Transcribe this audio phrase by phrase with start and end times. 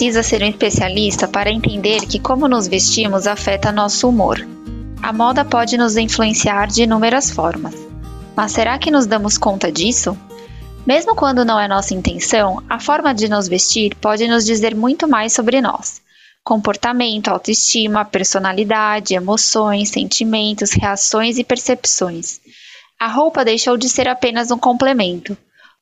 [0.00, 4.38] precisa ser um especialista para entender que como nos vestimos afeta nosso humor.
[5.02, 7.74] A moda pode nos influenciar de inúmeras formas.
[8.34, 10.16] Mas será que nos damos conta disso?
[10.86, 15.06] Mesmo quando não é nossa intenção, a forma de nos vestir pode nos dizer muito
[15.06, 16.00] mais sobre nós.
[16.42, 22.40] Comportamento, autoestima, personalidade, emoções, sentimentos, reações e percepções.
[22.98, 25.36] A roupa deixou de ser apenas um complemento.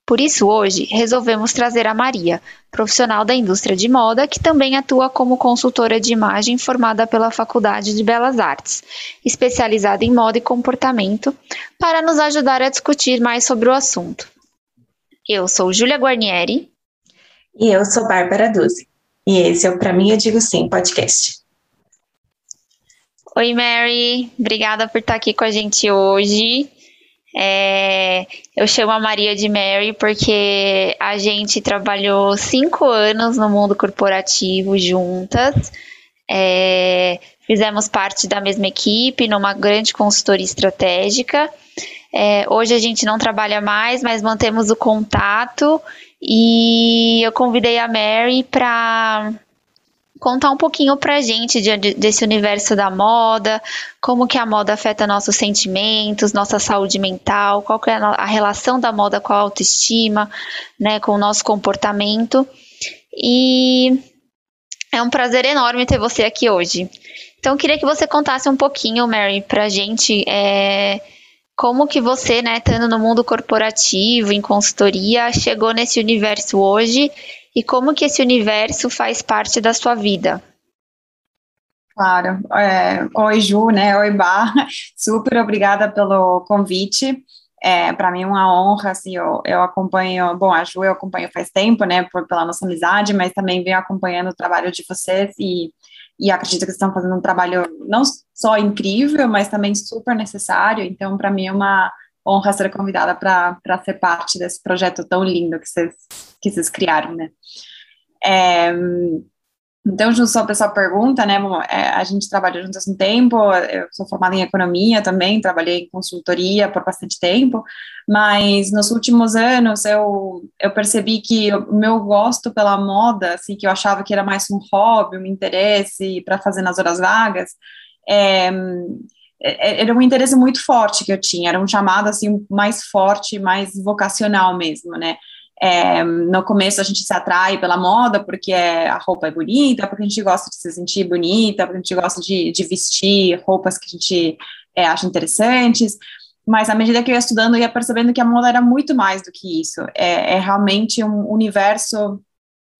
[0.08, 2.40] Por isso, hoje, resolvemos trazer a Maria,
[2.70, 7.94] profissional da indústria de moda, que também atua como consultora de imagem formada pela Faculdade
[7.94, 8.82] de Belas Artes,
[9.22, 11.36] especializada em moda e comportamento,
[11.78, 14.26] para nos ajudar a discutir mais sobre o assunto.
[15.28, 16.72] Eu sou Júlia Guarnieri.
[17.54, 18.88] E eu sou Bárbara Duzzi.
[19.26, 21.40] E esse é o Pra Mim Eu Digo Sim podcast.
[23.36, 24.32] Oi, Mary.
[24.40, 26.70] Obrigada por estar aqui com a gente hoje.
[27.36, 28.26] É,
[28.56, 34.78] eu chamo a Maria de Mary porque a gente trabalhou cinco anos no mundo corporativo
[34.78, 35.72] juntas.
[36.30, 41.50] É, fizemos parte da mesma equipe numa grande consultoria estratégica.
[42.12, 45.80] É, hoje a gente não trabalha mais, mas mantemos o contato
[46.20, 49.32] e eu convidei a Mary para
[50.18, 53.62] contar um pouquinho pra gente de, de, desse universo da moda,
[54.00, 58.78] como que a moda afeta nossos sentimentos, nossa saúde mental, qual que é a, relação
[58.78, 60.30] da moda com a autoestima,
[60.78, 62.46] né, com o nosso comportamento.
[63.12, 63.98] E
[64.92, 66.90] é um prazer enorme ter você aqui hoje.
[67.38, 71.00] Então, eu queria que você contasse um pouquinho, Mary, pra gente é,
[71.56, 77.10] como que você, né, estando no mundo corporativo, em consultoria, chegou nesse universo hoje
[77.58, 80.40] e como que esse universo faz parte da sua vida?
[81.92, 82.38] Claro.
[82.54, 83.98] É, oi, Ju, né?
[83.98, 84.54] Oi, Bar.
[84.96, 87.24] Super obrigada pelo convite.
[87.60, 91.28] É, para mim é uma honra, assim, eu, eu acompanho, bom, a Ju eu acompanho
[91.34, 95.34] faz tempo, né, por, pela nossa amizade, mas também venho acompanhando o trabalho de vocês
[95.36, 95.72] e
[96.20, 98.02] e acredito que estão fazendo um trabalho não
[98.34, 100.82] só incrível, mas também super necessário.
[100.82, 101.92] Então, para mim é uma
[102.28, 105.94] honra ser convidada para ser parte desse projeto tão lindo que vocês,
[106.40, 107.30] que vocês criaram, né?
[108.24, 108.72] É,
[109.86, 111.36] então, só a pessoa pergunta, né?
[111.70, 115.88] É, a gente trabalhou há um tempo, eu sou formada em economia também, trabalhei em
[115.88, 117.64] consultoria por bastante tempo,
[118.06, 123.66] mas nos últimos anos eu, eu percebi que o meu gosto pela moda, assim, que
[123.66, 127.52] eu achava que era mais um hobby, um interesse para fazer nas horas vagas,
[128.06, 128.50] é,
[129.40, 133.72] era um interesse muito forte que eu tinha, era um chamado, assim, mais forte, mais
[133.82, 135.16] vocacional mesmo, né?
[135.60, 139.88] É, no começo a gente se atrai pela moda porque é, a roupa é bonita,
[139.88, 143.42] porque a gente gosta de se sentir bonita, porque a gente gosta de, de vestir
[143.44, 144.38] roupas que a gente
[144.76, 145.96] é, acha interessantes.
[146.46, 148.94] Mas à medida que eu ia estudando, eu ia percebendo que a moda era muito
[148.94, 149.80] mais do que isso.
[149.94, 152.22] É, é realmente um universo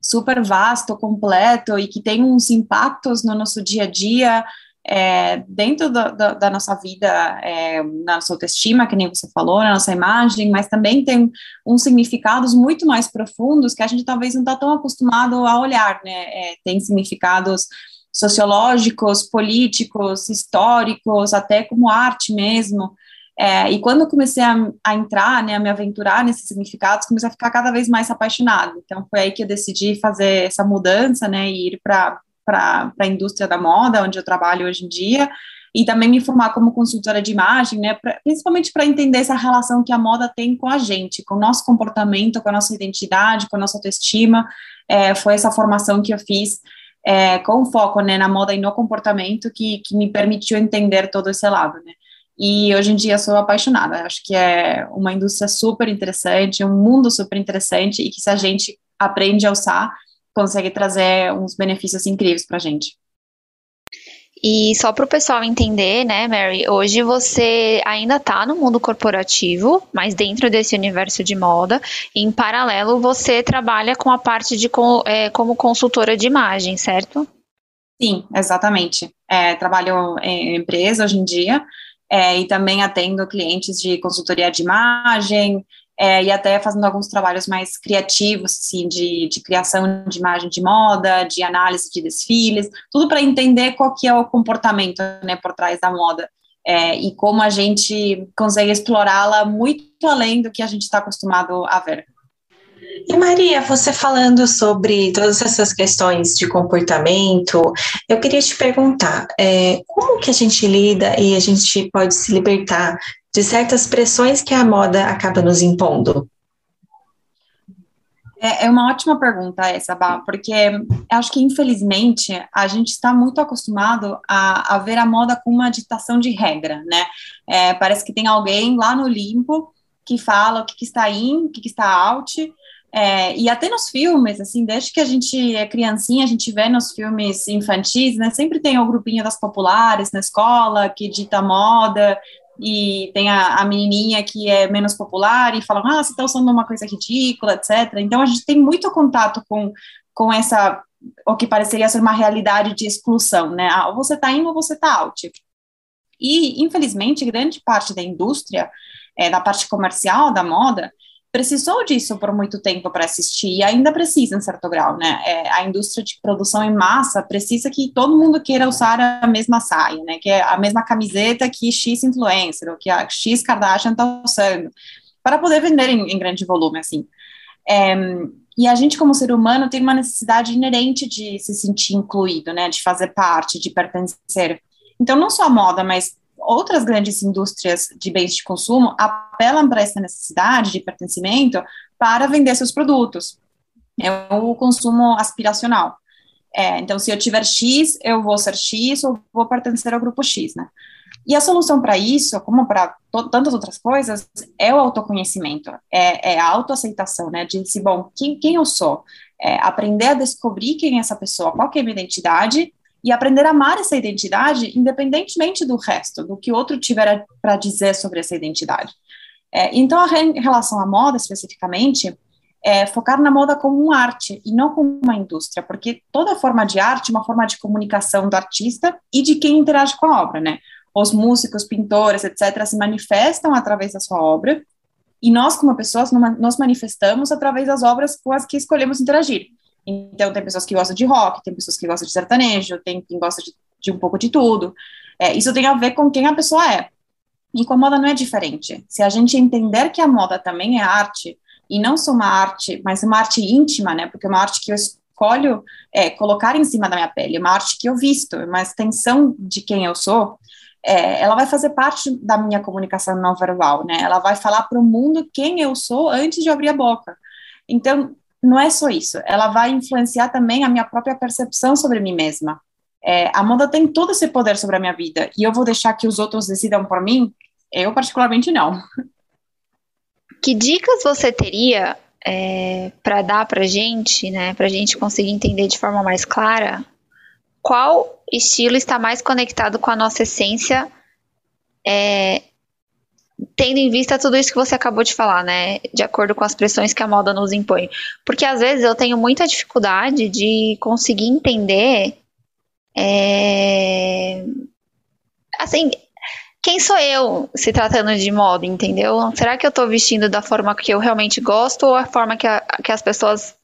[0.00, 4.44] super vasto, completo e que tem uns impactos no nosso dia a dia
[4.86, 7.06] é, dentro da, da, da, nossa vida,
[7.42, 11.30] é, na nossa autoestima, que nem você falou, na nossa imagem, mas também tem
[11.66, 16.00] uns significados muito mais profundos que a gente talvez não está tão acostumado a olhar,
[16.04, 16.10] né?
[16.12, 17.66] É, tem significados
[18.12, 22.94] sociológicos, políticos, históricos, até como arte mesmo.
[23.38, 27.28] É, e quando eu comecei a, a, entrar, né, a me aventurar nesses significados, comecei
[27.28, 28.72] a ficar cada vez mais apaixonada.
[28.84, 33.06] Então, foi aí que eu decidi fazer essa mudança, né, e ir para para a
[33.06, 35.28] indústria da moda, onde eu trabalho hoje em dia,
[35.74, 39.84] e também me formar como consultora de imagem, né, pra, principalmente para entender essa relação
[39.84, 43.48] que a moda tem com a gente, com o nosso comportamento, com a nossa identidade,
[43.50, 44.48] com a nossa autoestima.
[44.88, 46.60] É, foi essa formação que eu fiz
[47.06, 51.28] é, com foco né, na moda e no comportamento que, que me permitiu entender todo
[51.28, 51.92] esse lado, né.
[52.38, 54.06] E hoje em dia sou apaixonada.
[54.06, 58.36] Acho que é uma indústria super interessante, um mundo super interessante e que se a
[58.36, 59.92] gente aprende a usar,
[60.38, 62.96] consegue trazer uns benefícios incríveis para a gente.
[64.40, 69.82] E só para o pessoal entender, né, Mary, hoje você ainda está no mundo corporativo,
[69.92, 71.82] mas dentro desse universo de moda,
[72.14, 74.70] em paralelo você trabalha com a parte de
[75.06, 77.26] é, como consultora de imagem, certo?
[78.00, 79.12] Sim, exatamente.
[79.28, 81.66] É, trabalho em empresa hoje em dia
[82.08, 85.66] é, e também atendo clientes de consultoria de imagem,
[85.98, 90.62] é, e até fazendo alguns trabalhos mais criativos, assim, de, de criação de imagem de
[90.62, 95.52] moda, de análise de desfiles, tudo para entender qual que é o comportamento, né, por
[95.52, 96.30] trás da moda.
[96.66, 101.64] É, e como a gente consegue explorá-la muito além do que a gente está acostumado
[101.66, 102.04] a ver.
[103.08, 107.72] E Maria, você falando sobre todas essas questões de comportamento,
[108.08, 112.32] eu queria te perguntar, é, como que a gente lida e a gente pode se
[112.32, 112.98] libertar
[113.38, 116.28] de certas pressões que a moda acaba nos impondo?
[118.40, 120.52] É, é uma ótima pergunta essa, Bá, porque
[121.08, 125.70] acho que, infelizmente, a gente está muito acostumado a, a ver a moda com uma
[125.70, 127.06] ditação de regra, né?
[127.48, 129.72] É, parece que tem alguém lá no limpo
[130.04, 132.52] que fala o que, que está in, o que, que está out,
[132.90, 136.68] é, e até nos filmes, assim, desde que a gente é criancinha, a gente vê
[136.68, 142.18] nos filmes infantis, né, sempre tem o grupinho das populares na escola, que dita moda,
[142.60, 146.50] e tem a, a menininha que é menos popular e falam, ah, você está usando
[146.50, 147.94] uma coisa ridícula, etc.
[147.98, 149.72] Então, a gente tem muito contato com,
[150.12, 150.82] com essa,
[151.26, 154.54] o que pareceria ser uma realidade de exclusão, né, ah, ou você está indo ou
[154.54, 155.30] você está out.
[156.20, 158.70] E, infelizmente, grande parte da indústria,
[159.16, 160.92] é, da parte comercial da moda,
[161.38, 165.22] precisou disso por muito tempo para assistir e ainda precisa em certo grau, né?
[165.24, 169.60] É, a indústria de produção em massa precisa que todo mundo queira usar a mesma
[169.60, 170.18] saia, né?
[170.20, 174.68] Que é a mesma camiseta que X influencer ou que a X Kardashian está usando,
[175.22, 177.06] para poder vender em, em grande volume, assim.
[177.68, 177.94] É,
[178.56, 182.68] e a gente, como ser humano, tem uma necessidade inerente de se sentir incluído, né?
[182.68, 184.60] De fazer parte, de pertencer.
[184.98, 189.82] Então, não só a moda, mas outras grandes indústrias de bens de consumo apelam para
[189.82, 191.62] essa necessidade de pertencimento
[191.98, 193.38] para vender seus produtos.
[194.00, 195.96] É o consumo aspiracional.
[196.54, 200.22] É, então, se eu tiver X, eu vou ser X ou vou pertencer ao grupo
[200.22, 200.68] X, né?
[201.26, 202.96] E a solução para isso, como para
[203.30, 207.44] tantas outras coisas, é o autoconhecimento, é, é a autoaceitação, né?
[207.44, 209.04] De dizer, bom, quem, quem eu sou?
[209.40, 213.46] É aprender a descobrir quem é essa pessoa, qual é a minha identidade e aprender
[213.46, 218.34] a amar essa identidade, independentemente do resto, do que outro tiver para dizer sobre essa
[218.34, 218.92] identidade.
[219.52, 222.16] É, então, em relação à moda especificamente,
[222.64, 226.64] é focar na moda como uma arte e não como uma indústria, porque toda forma
[226.64, 230.22] de arte é uma forma de comunicação do artista e de quem interage com a
[230.22, 230.58] obra, né?
[230.94, 234.62] Os músicos, pintores, etc., se manifestam através da sua obra
[235.22, 239.48] e nós, como pessoas, nos manifestamos através das obras com as que escolhemos interagir.
[239.88, 243.18] Então, tem pessoas que gostam de rock, tem pessoas que gostam de sertanejo, tem quem
[243.18, 244.74] gosta de, de um pouco de tudo.
[245.18, 246.88] É, isso tem a ver com quem a pessoa é.
[247.54, 248.84] E com a moda não é diferente.
[248.86, 251.38] Se a gente entender que a moda também é arte,
[251.70, 254.06] e não só uma arte, mas uma arte íntima, né?
[254.06, 257.50] Porque é uma arte que eu escolho é, colocar em cima da minha pele, uma
[257.50, 260.38] arte que eu visto, uma extensão de quem eu sou,
[260.84, 264.00] é, ela vai fazer parte da minha comunicação não verbal, né?
[264.02, 267.16] Ela vai falar para o mundo quem eu sou antes de abrir a boca.
[267.68, 272.14] Então, não é só isso, ela vai influenciar também a minha própria percepção sobre mim
[272.14, 272.60] mesma.
[273.02, 275.92] É, a moda tem todo esse poder sobre a minha vida e eu vou deixar
[275.94, 277.32] que os outros decidam por mim?
[277.72, 278.80] Eu, particularmente, não.
[280.40, 285.66] Que dicas você teria é, para dar para gente, né, para a gente conseguir entender
[285.66, 286.84] de forma mais clara
[287.60, 290.90] qual estilo está mais conectado com a nossa essência
[291.86, 292.42] é,
[293.58, 295.80] tendo em vista tudo isso que você acabou de falar, né?
[295.92, 297.90] De acordo com as pressões que a moda nos impõe.
[298.24, 302.16] Porque às vezes eu tenho muita dificuldade de conseguir entender.
[302.96, 304.44] É...
[305.58, 305.90] Assim,
[306.62, 309.18] quem sou eu se tratando de moda, entendeu?
[309.34, 312.46] Será que eu tô vestindo da forma que eu realmente gosto ou a forma que,
[312.46, 313.56] a, que as pessoas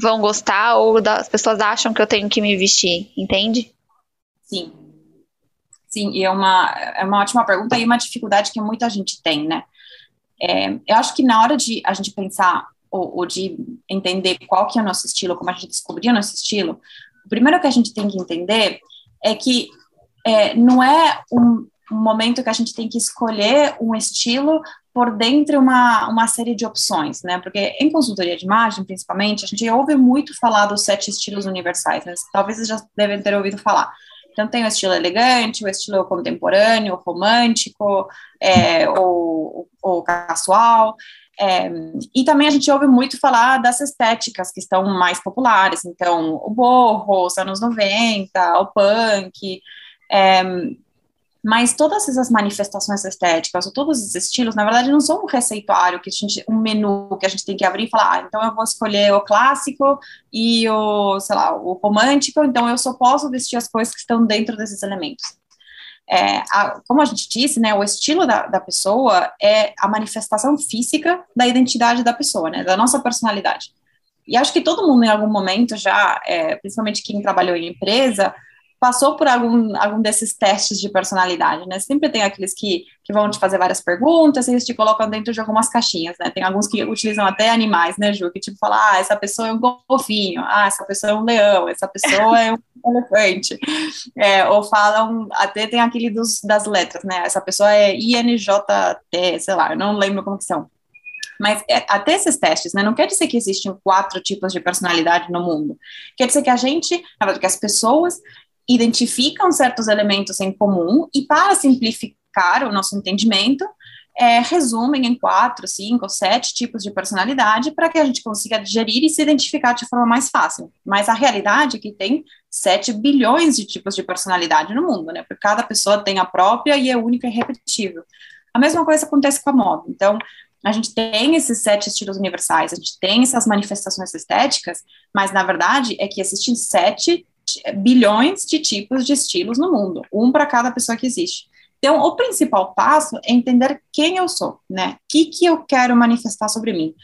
[0.00, 3.70] vão gostar ou as pessoas acham que eu tenho que me vestir, entende?
[4.42, 4.72] Sim,
[5.94, 9.46] Sim, e é uma, é uma ótima pergunta e uma dificuldade que muita gente tem,
[9.46, 9.62] né?
[10.42, 13.56] É, eu acho que na hora de a gente pensar ou, ou, de
[13.88, 16.80] entender qual que é o nosso estilo, como a gente descobrir o nosso estilo,
[17.24, 18.80] o primeiro que a gente tem que entender
[19.24, 19.68] é que
[20.26, 25.16] é, não é um, um momento que a gente tem que escolher um estilo por
[25.16, 27.38] dentro uma, uma série de opções, né?
[27.38, 32.04] Porque em consultoria de imagem, principalmente, a gente ouve muito falar dos sete estilos universais,
[32.04, 32.14] né?
[32.32, 33.92] Talvez vocês já devem ter ouvido falar.
[34.34, 38.08] Então, tem o estilo elegante, o estilo contemporâneo, romântico,
[38.42, 39.68] é, ou,
[40.04, 40.96] casual.
[41.40, 41.70] É,
[42.14, 46.50] e também a gente ouve muito falar das estéticas que estão mais populares, então o
[46.50, 49.60] borro, os anos 90, o punk,
[50.10, 50.42] é,
[51.44, 56.00] mas todas essas manifestações estéticas, ou todos esses estilos, na verdade, não são um receituário,
[56.00, 58.42] que a gente, um menu que a gente tem que abrir e falar, ah, então
[58.42, 59.98] eu vou escolher o clássico
[60.32, 64.24] e o, sei lá, o romântico, então eu só posso vestir as coisas que estão
[64.24, 65.36] dentro desses elementos.
[66.08, 70.56] É, a, como a gente disse, né, o estilo da, da pessoa é a manifestação
[70.56, 73.70] física da identidade da pessoa, né, da nossa personalidade.
[74.26, 78.34] E acho que todo mundo, em algum momento, já, é, principalmente quem trabalhou em empresa,
[78.84, 81.80] passou por algum, algum desses testes de personalidade, né?
[81.80, 85.32] Sempre tem aqueles que, que vão te fazer várias perguntas e eles te colocam dentro
[85.32, 86.28] de algumas caixinhas, né?
[86.28, 88.30] Tem alguns que utilizam até animais, né, Ju?
[88.30, 91.66] Que tipo fala, ah, essa pessoa é um golfinho, ah, essa pessoa é um leão,
[91.66, 93.58] essa pessoa é um elefante.
[94.18, 97.22] É, ou falam, até tem aquele dos, das letras, né?
[97.24, 100.68] Essa pessoa é INJT, sei lá, eu não lembro como que são.
[101.40, 105.32] Mas é, até esses testes, né, não quer dizer que existem quatro tipos de personalidade
[105.32, 105.78] no mundo.
[106.16, 108.20] Quer dizer que a gente, na verdade, que as pessoas
[108.68, 113.64] identificam certos elementos em comum e para simplificar o nosso entendimento,
[114.16, 119.04] é, resumem em quatro, cinco, sete tipos de personalidade para que a gente consiga digerir
[119.04, 120.72] e se identificar de forma mais fácil.
[120.84, 125.24] Mas a realidade é que tem 7 bilhões de tipos de personalidade no mundo, né?
[125.24, 128.04] Porque cada pessoa tem a própria e é única e repetível.
[128.52, 129.82] A mesma coisa acontece com a moda.
[129.88, 130.16] Então,
[130.64, 134.78] a gente tem esses sete estilos universais, a gente tem essas manifestações estéticas,
[135.12, 137.26] mas na verdade é que existem sete
[137.76, 141.48] bilhões de tipos de estilos no mundo, um para cada pessoa que existe.
[141.78, 144.92] Então, o principal passo é entender quem eu sou, né?
[144.92, 146.94] O que, que eu quero manifestar sobre mim.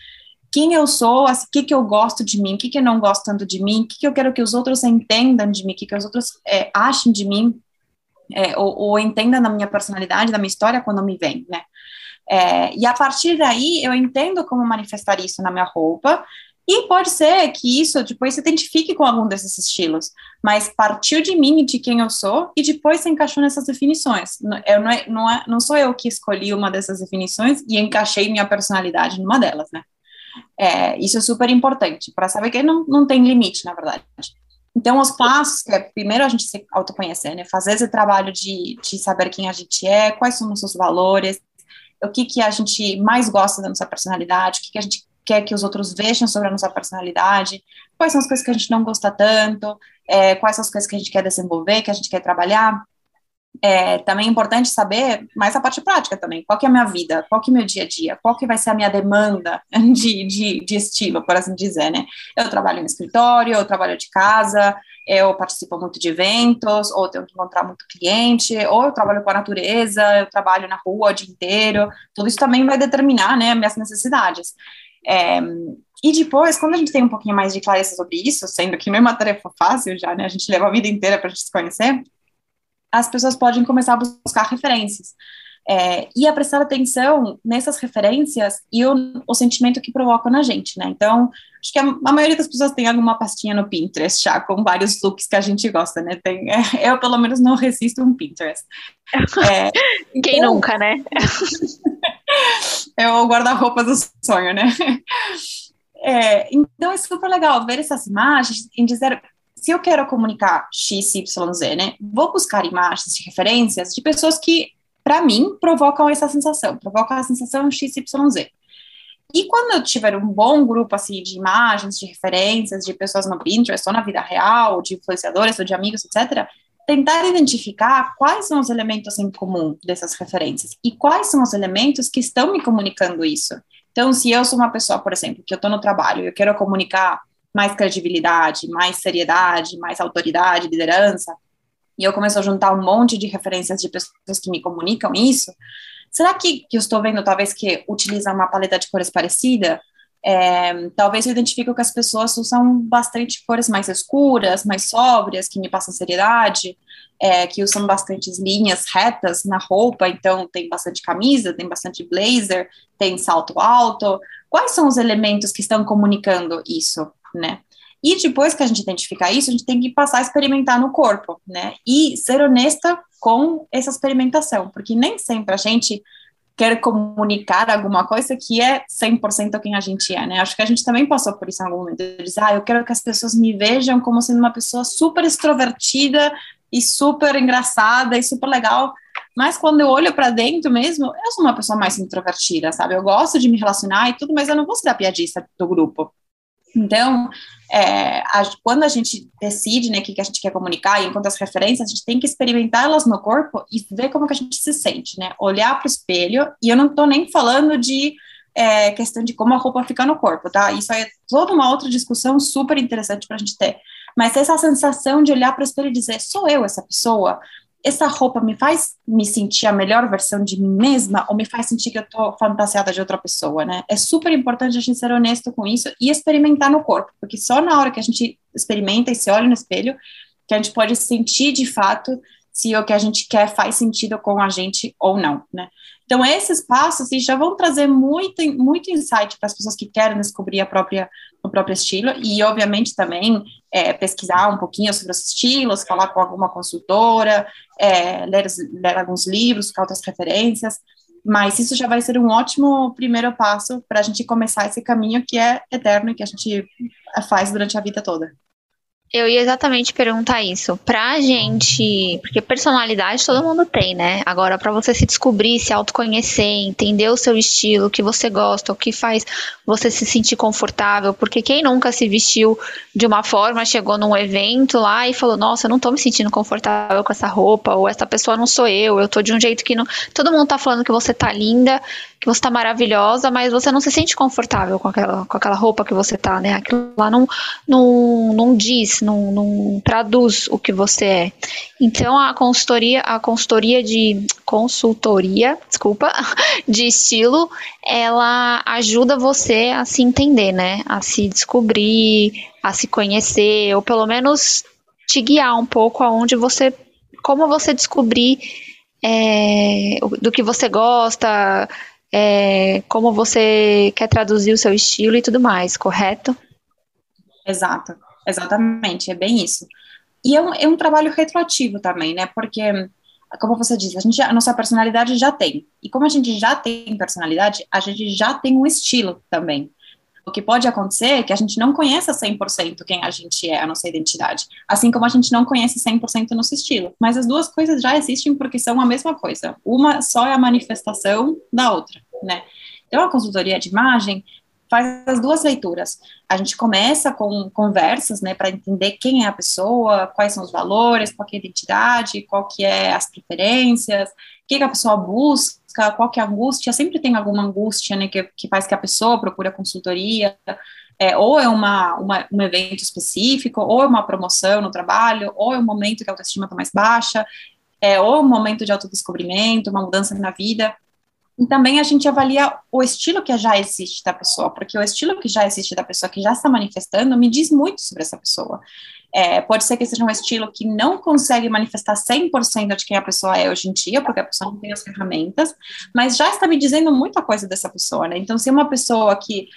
[0.50, 2.98] Quem eu sou, o que, que eu gosto de mim, o que, que eu não
[2.98, 5.74] gosto tanto de mim, o que, que eu quero que os outros entendam de mim,
[5.74, 7.60] o que, que os outros é, achem de mim,
[8.32, 11.62] é, ou, ou entendam da minha personalidade, da minha história quando me vem, né?
[12.28, 16.24] É, e a partir daí eu entendo como manifestar isso na minha roupa
[16.72, 21.34] e pode ser que isso depois se identifique com algum desses estilos, mas partiu de
[21.34, 24.38] mim e de quem eu sou e depois se encaixou nessas definições.
[24.64, 28.30] Eu não, é, não, é, não sou eu que escolhi uma dessas definições e encaixei
[28.30, 29.82] minha personalidade numa delas, né?
[30.56, 34.04] É, isso é super importante para saber que não, não tem limite, na verdade.
[34.76, 37.44] Então, os passos, é primeiro a gente se autoconhecer, né?
[37.50, 41.40] Fazer esse trabalho de, de saber quem a gente é, quais são os nossos valores,
[42.00, 45.09] o que, que a gente mais gosta da nossa personalidade, o que, que a gente
[45.24, 47.62] quer que os outros vejam sobre a nossa personalidade,
[47.96, 50.88] quais são as coisas que a gente não gosta tanto, é, quais são as coisas
[50.88, 52.82] que a gente quer desenvolver, que a gente quer trabalhar.
[53.62, 56.84] É, também é importante saber mais a parte prática também, qual que é a minha
[56.84, 58.88] vida, qual que é o meu dia a dia, qual que vai ser a minha
[58.88, 59.60] demanda
[59.92, 62.06] de, de, de estilo, por assim dizer, né?
[62.36, 64.74] Eu trabalho no escritório, eu trabalho de casa,
[65.06, 69.30] eu participo muito de eventos, ou tenho que encontrar muito cliente, ou eu trabalho com
[69.30, 73.54] a natureza, eu trabalho na rua o dia inteiro, tudo isso também vai determinar, né,
[73.54, 74.54] minhas necessidades.
[75.06, 75.40] É,
[76.02, 78.90] e depois, quando a gente tem um pouquinho mais de clareza sobre isso, sendo que
[78.90, 80.24] não é uma tarefa fácil já, né?
[80.24, 82.02] A gente leva a vida inteira para a gente se conhecer,
[82.92, 85.14] as pessoas podem começar a buscar referências.
[85.68, 88.94] É, e a prestar atenção nessas referências e o,
[89.26, 90.86] o, sentimento que provocam na gente, né?
[90.88, 91.30] Então,
[91.62, 95.00] acho que a, a, maioria das pessoas tem alguma pastinha no Pinterest já, com vários
[95.02, 96.18] looks que a gente gosta, né?
[96.24, 96.56] Tem, é,
[96.90, 98.64] eu, pelo menos, não resisto um Pinterest.
[99.50, 99.70] É,
[100.22, 100.96] Quem então, nunca, né?
[102.96, 104.72] é o guarda-roupa do sonho, né?
[106.02, 109.22] É, então é super legal ver essas imagens e dizer
[109.54, 111.94] se eu quero comunicar X, Y, Z, né?
[112.00, 114.70] Vou buscar imagens de referências de pessoas que,
[115.04, 118.50] para mim, provocam essa sensação, provocam a sensação X, Y, Z.
[119.32, 123.38] E quando eu tiver um bom grupo assim de imagens, de referências, de pessoas no
[123.38, 126.48] Pinterest ou na vida real, de influenciadores ou de amigos, etc.,
[126.86, 132.08] tentar identificar quais são os elementos em comum dessas referências e quais são os elementos
[132.08, 133.54] que estão me comunicando isso.
[133.92, 136.32] Então, se eu sou uma pessoa, por exemplo, que eu estou no trabalho e eu
[136.32, 137.20] quero comunicar
[137.54, 141.34] mais credibilidade, mais seriedade, mais autoridade, liderança,
[141.98, 145.52] e eu começo a juntar um monte de referências de pessoas que me comunicam isso,
[146.10, 149.80] será que, que eu estou vendo, talvez, que utiliza uma paleta de cores parecida?
[150.24, 155.58] É, talvez eu identifique que as pessoas usam bastante cores mais escuras, mais sóbrias, que
[155.58, 156.76] me passam seriedade,
[157.20, 162.68] é, que usam bastante linhas retas na roupa, então tem bastante camisa, tem bastante blazer,
[162.98, 164.18] tem salto alto.
[164.48, 167.60] Quais são os elementos que estão comunicando isso, né?
[168.02, 170.90] E depois que a gente identificar isso, a gente tem que passar a experimentar no
[170.90, 171.74] corpo, né?
[171.86, 176.02] E ser honesta com essa experimentação, porque nem sempre a gente
[176.60, 180.40] quer comunicar alguma coisa que é 100% quem a gente é, né?
[180.40, 182.02] Acho que a gente também passou por isso em algum momento.
[182.22, 186.30] Diz, ah, eu quero que as pessoas me vejam como sendo uma pessoa super extrovertida
[186.70, 188.92] e super engraçada e super legal.
[189.34, 192.94] Mas quando eu olho para dentro mesmo, eu sou uma pessoa mais introvertida, sabe?
[192.94, 195.66] Eu gosto de me relacionar e tudo, mas eu não vou ser a piadista do
[195.66, 196.12] grupo.
[196.74, 197.28] Então,
[197.72, 201.06] é, a, quando a gente decide né, o que, que a gente quer comunicar e
[201.06, 204.32] encontra as referências, a gente tem que experimentar elas no corpo e ver como que
[204.32, 205.32] a gente se sente, né?
[205.38, 208.14] Olhar para o espelho, e eu não estou nem falando de
[208.54, 210.72] é, questão de como a roupa fica no corpo, tá?
[210.72, 213.78] Isso é toda uma outra discussão super interessante para a gente ter.
[214.16, 217.38] Mas essa sensação de olhar para o espelho e dizer, sou eu essa pessoa?
[217.84, 221.66] Essa roupa me faz me sentir a melhor versão de mim mesma ou me faz
[221.66, 223.82] sentir que eu tô fantasiada de outra pessoa, né?
[223.88, 227.60] É super importante a gente ser honesto com isso e experimentar no corpo, porque só
[227.62, 229.96] na hora que a gente experimenta e se olha no espelho
[230.46, 232.20] que a gente pode sentir de fato
[232.52, 235.68] se o que a gente quer faz sentido com a gente ou não, né?
[236.04, 240.16] Então, esses passos assim, já vão trazer muito, muito insight para as pessoas que querem
[240.16, 241.08] descobrir a própria,
[241.40, 243.40] o próprio estilo e, obviamente, também
[243.72, 247.46] é, pesquisar um pouquinho sobre os estilos, falar com alguma consultora,
[247.78, 250.80] é, ler, ler alguns livros, com outras referências,
[251.24, 255.24] Mas isso já vai ser um ótimo primeiro passo para a gente começar esse caminho
[255.24, 256.66] que é eterno e que a gente
[257.28, 258.32] faz durante a vida toda.
[259.12, 260.76] Eu ia exatamente perguntar isso.
[260.84, 262.20] Pra gente.
[262.22, 264.22] Porque personalidade todo mundo tem, né?
[264.24, 268.72] Agora, para você se descobrir, se autoconhecer, entender o seu estilo, o que você gosta,
[268.72, 269.26] o que faz
[269.66, 271.12] você se sentir confortável.
[271.12, 272.56] Porque quem nunca se vestiu
[272.94, 276.30] de uma forma, chegou num evento lá e falou: Nossa, eu não tô me sentindo
[276.30, 279.64] confortável com essa roupa, ou essa pessoa não sou eu, eu tô de um jeito
[279.64, 279.86] que não.
[280.14, 281.82] Todo mundo tá falando que você tá linda,
[282.20, 285.86] que você tá maravilhosa, mas você não se sente confortável com aquela, com aquela roupa
[285.86, 286.52] que você tá, né?
[286.52, 287.26] Aquilo lá não,
[287.66, 291.32] não, não diz, não, não traduz o que você é.
[291.80, 296.12] Então a consultoria, a consultoria de consultoria, desculpa,
[296.68, 297.48] de estilo,
[297.82, 300.82] ela ajuda você a se entender, né?
[300.84, 304.62] A se descobrir, a se conhecer, ou pelo menos
[305.08, 306.70] te guiar um pouco aonde você,
[307.22, 308.38] como você descobrir
[309.02, 311.68] é, do que você gosta,
[312.12, 316.36] é, como você quer traduzir o seu estilo e tudo mais, correto?
[317.46, 317.94] Exato,
[318.26, 319.66] exatamente, é bem isso.
[320.24, 322.26] E é um, é um trabalho retroativo também, né?
[322.26, 322.60] Porque,
[323.40, 325.66] como você diz, a, gente, a nossa personalidade já tem.
[325.82, 329.70] E como a gente já tem personalidade, a gente já tem um estilo também.
[330.26, 333.60] O que pode acontecer é que a gente não conheça 100% quem a gente é,
[333.60, 334.46] a nossa identidade.
[334.68, 336.94] Assim como a gente não conhece 100% o nosso estilo.
[337.00, 339.56] Mas as duas coisas já existem porque são a mesma coisa.
[339.64, 342.42] Uma só é a manifestação da outra, né?
[342.86, 344.24] Então, a consultoria de imagem
[344.70, 345.98] faz as duas leituras.
[346.28, 350.52] A gente começa com conversas, né, para entender quem é a pessoa, quais são os
[350.52, 354.12] valores, qual é a identidade, qual que é as preferências, o
[354.46, 358.08] que, que a pessoa busca, qual que é a angústia, sempre tem alguma angústia, né,
[358.08, 360.36] que, que faz que a pessoa procure consultoria,
[360.98, 365.54] é, ou é uma, uma, um evento específico, ou é uma promoção no trabalho, ou
[365.54, 367.24] é um momento que a autoestima está mais baixa,
[367.80, 370.74] é, ou é um momento de autodescobrimento, uma mudança na vida.
[371.40, 375.18] E também a gente avalia o estilo que já existe da pessoa, porque o estilo
[375.18, 378.60] que já existe da pessoa, que já está manifestando, me diz muito sobre essa pessoa.
[379.12, 383.02] É, pode ser que seja um estilo que não consegue manifestar 100% de quem a
[383.02, 385.54] pessoa é hoje em dia, porque a pessoa não tem as ferramentas,
[385.94, 388.18] mas já está me dizendo muita coisa dessa pessoa, né?
[388.18, 389.48] Então, se uma pessoa que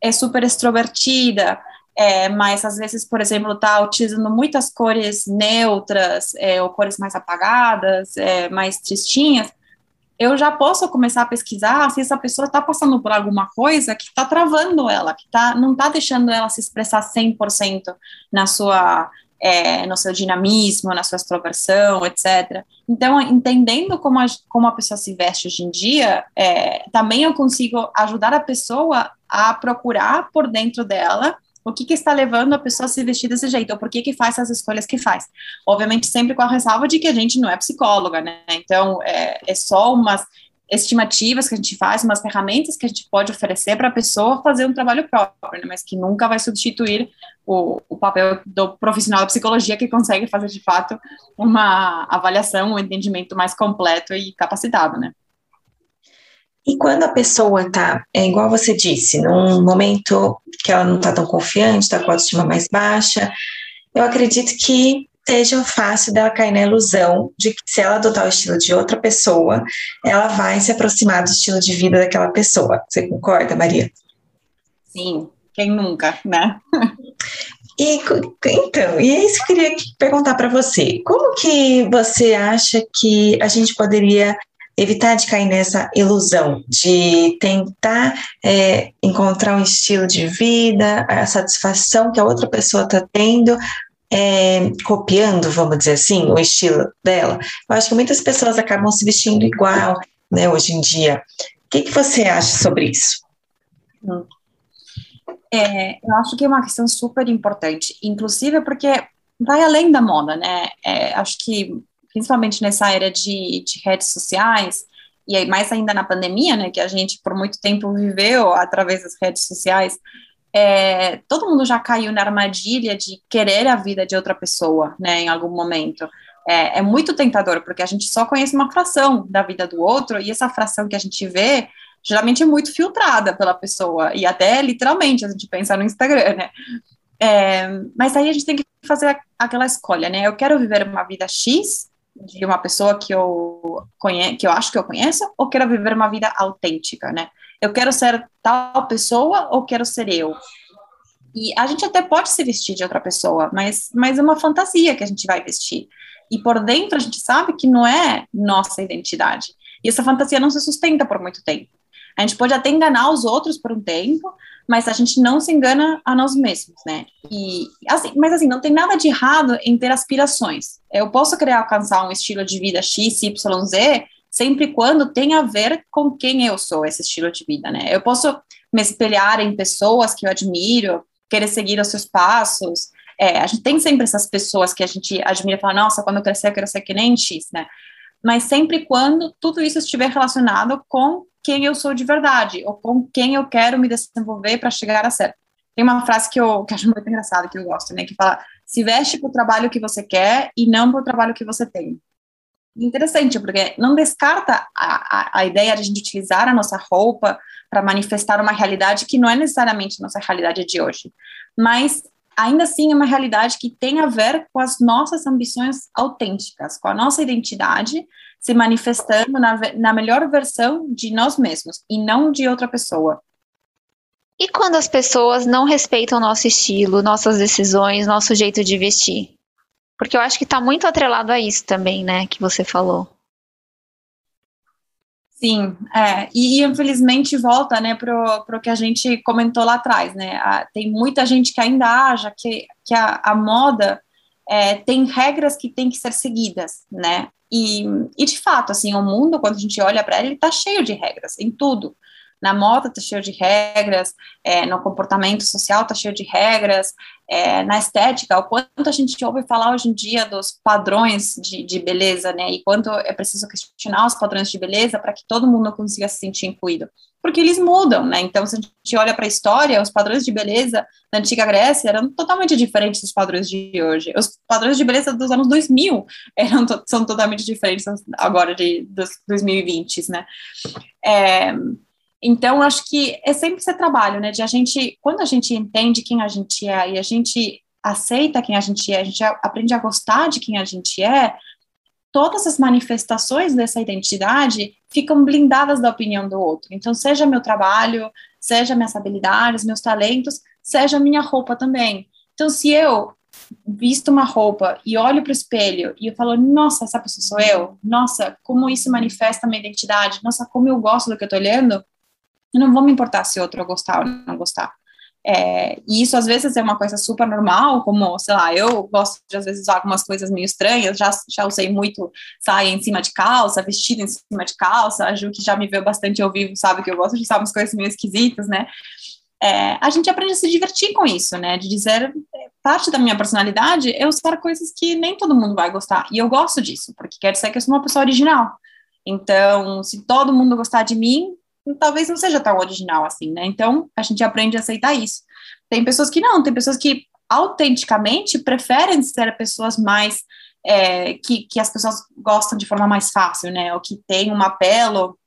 [0.00, 1.60] é super extrovertida,
[1.98, 7.16] é, mas às vezes, por exemplo, está utilizando muitas cores neutras, é, ou cores mais
[7.16, 9.52] apagadas, é, mais tristinhas,
[10.22, 14.04] eu já posso começar a pesquisar se essa pessoa está passando por alguma coisa que
[14.04, 17.82] está travando ela, que tá, não está deixando ela se expressar 100%
[18.32, 22.64] na sua, é, no seu dinamismo, na sua extroversão, etc.
[22.88, 27.34] Então, entendendo como a, como a pessoa se veste hoje em dia, é, também eu
[27.34, 32.58] consigo ajudar a pessoa a procurar por dentro dela o que, que, está levando a
[32.58, 35.26] pessoa a se vestir desse jeito, ou por que, que faz as escolhas que faz.
[35.66, 38.40] Obviamente, sempre com a ressalva de que a gente não é psicóloga, né?
[38.50, 40.26] Então, é, é só umas
[40.72, 44.42] estimativas que a gente faz, umas ferramentas que a gente pode oferecer para a pessoa
[44.42, 45.66] fazer um trabalho próprio, né?
[45.68, 47.10] mas que nunca vai substituir
[47.44, 50.98] o, o papel do profissional da psicologia que consegue fazer, de fato,
[51.36, 55.12] uma avaliação, um entendimento mais completo e capacitado, né?
[56.66, 61.12] E quando a pessoa está, é igual você disse, num momento que ela não está
[61.12, 63.32] tão confiante, está com a autoestima mais baixa,
[63.94, 68.28] eu acredito que seja fácil dela cair na ilusão de que se ela adotar o
[68.28, 69.64] estilo de outra pessoa,
[70.04, 72.82] ela vai se aproximar do estilo de vida daquela pessoa.
[72.88, 73.90] Você concorda, Maria?
[74.86, 76.58] Sim, quem nunca, né?
[77.78, 78.00] E,
[78.46, 81.00] então, e é isso que eu queria perguntar para você.
[81.04, 84.36] Como que você acha que a gente poderia
[84.76, 92.10] evitar de cair nessa ilusão de tentar é, encontrar um estilo de vida, a satisfação
[92.10, 93.56] que a outra pessoa está tendo,
[94.10, 97.38] é, copiando, vamos dizer assim, o estilo dela.
[97.68, 99.98] Eu acho que muitas pessoas acabam se vestindo igual,
[100.30, 101.22] né, hoje em dia.
[101.66, 103.22] O que, que você acha sobre isso?
[105.52, 108.88] É, eu acho que é uma questão super importante, inclusive porque
[109.38, 110.68] vai além da moda, né?
[110.84, 111.82] É, acho que
[112.12, 114.84] principalmente nessa era de, de redes sociais,
[115.26, 119.02] e aí mais ainda na pandemia, né, que a gente por muito tempo viveu através
[119.02, 119.98] das redes sociais,
[120.54, 125.22] é, todo mundo já caiu na armadilha de querer a vida de outra pessoa, né,
[125.22, 126.08] em algum momento.
[126.46, 130.20] É, é, muito tentador, porque a gente só conhece uma fração da vida do outro,
[130.20, 131.68] e essa fração que a gente vê,
[132.02, 136.50] geralmente é muito filtrada pela pessoa, e até literalmente, a gente pensa no Instagram, né.
[137.18, 141.04] É, mas aí a gente tem que fazer aquela escolha, né, eu quero viver uma
[141.04, 145.48] vida X, de uma pessoa que eu conheço, que eu acho que eu conheço, ou
[145.48, 147.28] quero viver uma vida autêntica, né?
[147.60, 150.34] Eu quero ser tal pessoa ou quero ser eu?
[151.34, 154.94] E a gente até pode se vestir de outra pessoa, mas, mas é uma fantasia
[154.94, 155.88] que a gente vai vestir.
[156.30, 159.54] E por dentro a gente sabe que não é nossa identidade.
[159.82, 161.70] E essa fantasia não se sustenta por muito tempo.
[162.16, 164.32] A gente pode até enganar os outros por um tempo,
[164.72, 167.04] mas a gente não se engana a nós mesmos, né?
[167.30, 170.80] E assim, mas assim, não tem nada de errado em ter aspirações.
[170.90, 175.42] Eu posso querer alcançar um estilo de vida X, Y, Z, sempre quando tem a
[175.42, 177.94] ver com quem eu sou, esse estilo de vida, né?
[177.94, 178.34] Eu posso
[178.72, 182.88] me espelhar em pessoas que eu admiro, querer seguir os seus passos.
[183.20, 186.16] É, a gente tem sempre essas pessoas que a gente admira e fala, nossa, quando
[186.16, 187.66] eu crescer, eu quero ser que nem X, né?
[188.24, 193.08] Mas sempre quando tudo isso estiver relacionado com quem eu sou de verdade, ou com
[193.12, 195.34] quem eu quero me desenvolver para chegar a ser.
[195.74, 198.04] Tem uma frase que eu que acho muito engraçada, que eu gosto, né?
[198.04, 201.34] Que fala: se veste para o trabalho que você quer e não para o trabalho
[201.34, 202.00] que você tem.
[202.74, 207.38] Interessante, porque não descarta a, a, a ideia de a gente utilizar a nossa roupa
[207.68, 211.12] para manifestar uma realidade que não é necessariamente nossa realidade de hoje,
[211.58, 212.02] mas
[212.34, 216.88] ainda assim é uma realidade que tem a ver com as nossas ambições autênticas, com
[216.88, 218.06] a nossa identidade
[218.42, 223.22] se manifestando na, na melhor versão de nós mesmos e não de outra pessoa.
[224.38, 229.36] E quando as pessoas não respeitam nosso estilo, nossas decisões, nosso jeito de vestir?
[229.96, 233.08] Porque eu acho que está muito atrelado a isso também, né, que você falou.
[235.30, 240.14] Sim, é, e, e infelizmente volta, né, pro, pro que a gente comentou lá atrás,
[240.14, 244.02] né, a, tem muita gente que ainda acha que, que a, a moda
[244.48, 247.84] é, tem regras que têm que ser seguidas, né, e,
[248.16, 250.94] e de fato, assim, o mundo, quando a gente olha para ele, está cheio de
[250.94, 251.94] regras, em tudo,
[252.42, 256.92] na moda está cheio de regras, é, no comportamento social está cheio de regras,
[257.32, 261.62] é, na estética, o quanto a gente ouve falar hoje em dia dos padrões de,
[261.62, 265.46] de beleza, né, e quanto é preciso questionar os padrões de beleza para que todo
[265.46, 266.90] mundo consiga se sentir incluído,
[267.22, 270.32] porque eles mudam, né, então se a gente olha para a história, os padrões de
[270.32, 275.12] beleza da antiga Grécia eram totalmente diferentes dos padrões de hoje, os padrões de beleza
[275.14, 276.04] dos anos 2000
[276.36, 277.86] eram, são totalmente diferentes
[278.18, 280.26] agora de, dos 2020, né,
[281.02, 281.54] é,
[282.22, 284.30] então, acho que é sempre esse trabalho, né?
[284.30, 288.40] De a gente, quando a gente entende quem a gente é e a gente aceita
[288.40, 291.36] quem a gente é, a gente aprende a gostar de quem a gente é,
[292.12, 296.68] todas as manifestações dessa identidade ficam blindadas da opinião do outro.
[296.70, 302.06] Então, seja meu trabalho, seja minhas habilidades, meus talentos, seja minha roupa também.
[302.34, 303.14] Então, se eu
[303.66, 307.40] visto uma roupa e olho para o espelho e eu falo, nossa, essa pessoa sou
[307.40, 311.26] eu, nossa, como isso manifesta a minha identidade, nossa, como eu gosto do que eu
[311.26, 311.82] estou olhando,
[312.54, 314.72] eu não vou me importar se outro gostar ou não gostar.
[315.24, 319.20] É, e isso às vezes é uma coisa super normal, como, sei lá, eu gosto
[319.30, 322.10] de às vezes usar algumas coisas meio estranhas, já, já usei muito
[322.40, 325.68] saia em cima de calça, vestido em cima de calça, a Ju que já me
[325.68, 328.66] viu bastante ao vivo sabe que eu gosto de usar umas coisas meio esquisitas, né?
[329.40, 331.56] É, a gente aprende a se divertir com isso, né?
[331.56, 332.12] De dizer,
[332.60, 336.28] parte da minha personalidade é usar coisas que nem todo mundo vai gostar, e eu
[336.28, 338.56] gosto disso, porque quer dizer que eu sou uma pessoa original.
[339.06, 341.36] Então, se todo mundo gostar de mim,
[341.78, 343.44] talvez não seja tão original assim, né?
[343.46, 345.22] Então, a gente aprende a aceitar isso.
[345.68, 350.22] Tem pessoas que não, tem pessoas que autenticamente preferem ser pessoas mais
[350.64, 353.72] é, que, que as pessoas gostam de forma mais fácil, né?
[353.74, 355.18] Ou que tem um apelo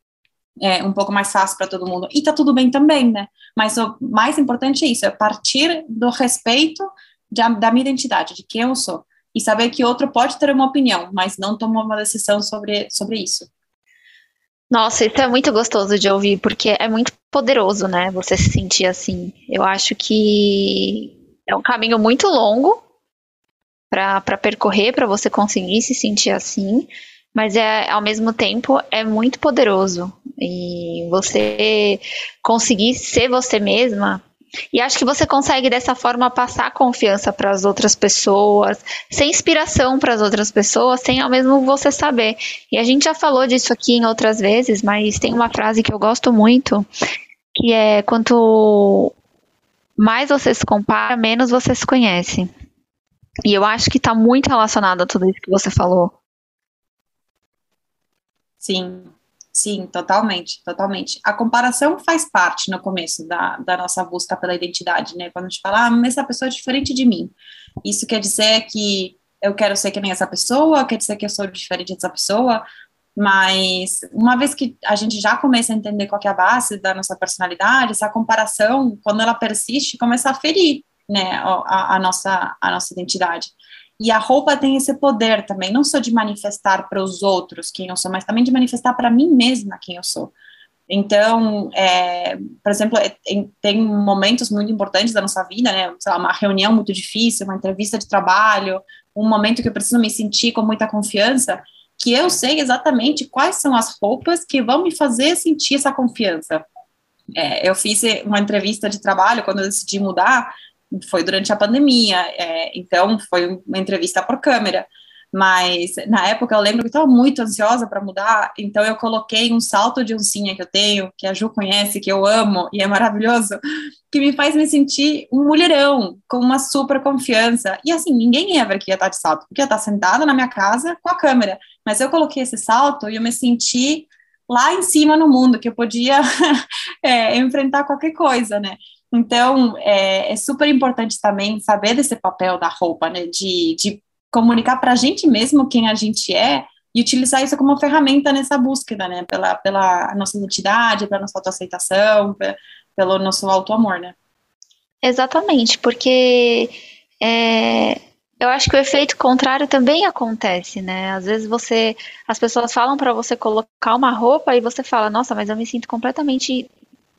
[0.61, 2.07] é, um pouco mais fácil para todo mundo.
[2.11, 3.27] E tá tudo bem também, né?
[3.57, 6.83] Mas o mais importante é isso, é partir do respeito
[7.31, 9.05] de, da minha identidade, de quem eu sou.
[9.33, 13.21] E saber que outro pode ter uma opinião, mas não tomar uma decisão sobre, sobre
[13.21, 13.45] isso.
[14.69, 18.09] Nossa, isso é muito gostoso de ouvir, porque é muito poderoso, né?
[18.11, 19.31] Você se sentir assim.
[19.49, 21.11] Eu acho que
[21.47, 22.83] é um caminho muito longo
[23.89, 26.87] para percorrer, para você conseguir se sentir assim,
[27.33, 30.11] mas é ao mesmo tempo é muito poderoso.
[30.37, 31.99] E você
[32.43, 34.21] conseguir ser você mesma
[34.71, 39.99] e acho que você consegue dessa forma passar confiança para as outras pessoas, ser inspiração
[39.99, 42.37] para as outras pessoas, sem ao mesmo você saber.
[42.71, 45.93] E a gente já falou disso aqui em outras vezes, mas tem uma frase que
[45.93, 46.85] eu gosto muito,
[47.55, 49.13] que é quanto
[49.97, 52.49] mais você se compara, menos você se conhece.
[53.43, 56.13] E eu acho que está muito relacionado a tudo isso que você falou.
[58.57, 59.03] Sim,
[59.55, 61.17] Sim, totalmente, totalmente.
[61.23, 65.29] A comparação faz parte no começo da, da nossa busca pela identidade, né?
[65.29, 67.31] Quando a gente fala, ah, mas essa pessoa é diferente de mim.
[67.83, 71.29] Isso quer dizer que eu quero ser que nem essa pessoa, quer dizer que eu
[71.29, 72.65] sou diferente dessa pessoa,
[73.15, 76.93] mas uma vez que a gente já começa a entender qual é a base da
[76.93, 82.71] nossa personalidade, essa comparação, quando ela persiste, começa a ferir, né, a, a nossa, a
[82.71, 83.47] nossa identidade.
[83.99, 87.87] E a roupa tem esse poder também, não só de manifestar para os outros quem
[87.87, 90.33] eu sou, mas também de manifestar para mim mesma quem eu sou.
[90.87, 93.15] Então, é, por exemplo, é,
[93.61, 95.93] tem, momentos muito importantes da nossa vida, né?
[96.05, 98.81] Lá, uma reunião muito difícil, uma entrevista de trabalho,
[99.15, 101.61] um momento que eu preciso me sentir com muita confiança.
[101.97, 106.63] que eu sei exatamente quais são as roupas que vão me fazer sentir essa confiança.
[107.35, 110.53] É, eu fiz uma entrevista de trabalho quando eu decidi mudar,
[111.09, 114.85] foi durante a pandemia, é, então foi uma entrevista por câmera.
[115.33, 119.59] Mas na época eu lembro que estava muito ansiosa para mudar, então eu coloquei um
[119.59, 122.87] salto de oncinha que eu tenho, que a Ju conhece, que eu amo e é
[122.87, 123.59] maravilhoso,
[124.09, 127.77] que me faz me sentir um mulherão, com uma super confiança.
[127.83, 130.33] E assim, ninguém ia ver que ia estar de salto, porque ia estar sentada na
[130.33, 131.59] minha casa com a câmera.
[131.85, 134.07] Mas eu coloquei esse salto e eu me senti
[134.49, 136.21] lá em cima no mundo, que eu podia
[137.03, 138.77] é, enfrentar qualquer coisa, né?
[139.15, 143.25] Então, é, é, super importante também saber desse papel da roupa, né?
[143.27, 147.77] De, de comunicar para a gente mesmo quem a gente é e utilizar isso como
[147.77, 149.23] ferramenta nessa búsqueda, né?
[149.23, 152.35] Pela, pela nossa identidade, pela nossa autoaceitação,
[152.95, 154.13] pelo nosso auto-amor, né?
[155.01, 156.69] Exatamente, porque
[157.21, 157.99] é,
[158.39, 161.11] eu acho que o efeito contrário também acontece, né?
[161.11, 161.95] Às vezes você,
[162.27, 165.65] as pessoas falam para você colocar uma roupa e você fala, nossa, mas eu me
[165.65, 166.69] sinto completamente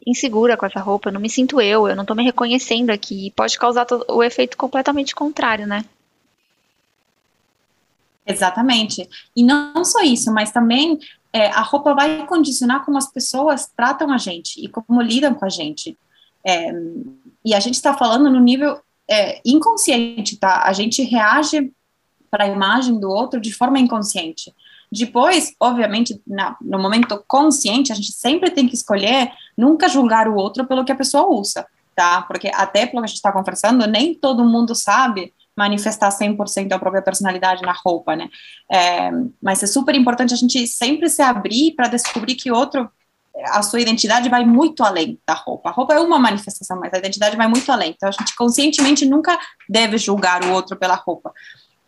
[0.06, 3.32] insegura com essa roupa, eu não me sinto eu, eu não tô me reconhecendo aqui.
[3.34, 5.84] Pode causar o efeito completamente contrário, né?
[8.24, 9.08] Exatamente.
[9.34, 10.98] E não só isso, mas também
[11.32, 15.44] é, a roupa vai condicionar como as pessoas tratam a gente e como lidam com
[15.44, 15.96] a gente.
[16.44, 16.72] É,
[17.44, 20.62] e a gente está falando no nível é, inconsciente, tá?
[20.64, 21.72] A gente reage
[22.30, 24.52] para a imagem do outro de forma inconsciente.
[24.90, 30.34] Depois, obviamente, na, no momento consciente, a gente sempre tem que escolher nunca julgar o
[30.34, 32.22] outro pelo que a pessoa usa, tá?
[32.22, 36.78] Porque até pelo que a gente está conversando, nem todo mundo sabe manifestar 100% a
[36.78, 38.28] própria personalidade na roupa, né?
[38.70, 39.10] É,
[39.42, 42.90] mas é super importante a gente sempre se abrir para descobrir que outro,
[43.46, 45.70] a sua identidade vai muito além da roupa.
[45.70, 47.92] A roupa é uma manifestação, mas a identidade vai muito além.
[47.96, 51.32] Então a gente conscientemente nunca deve julgar o outro pela roupa.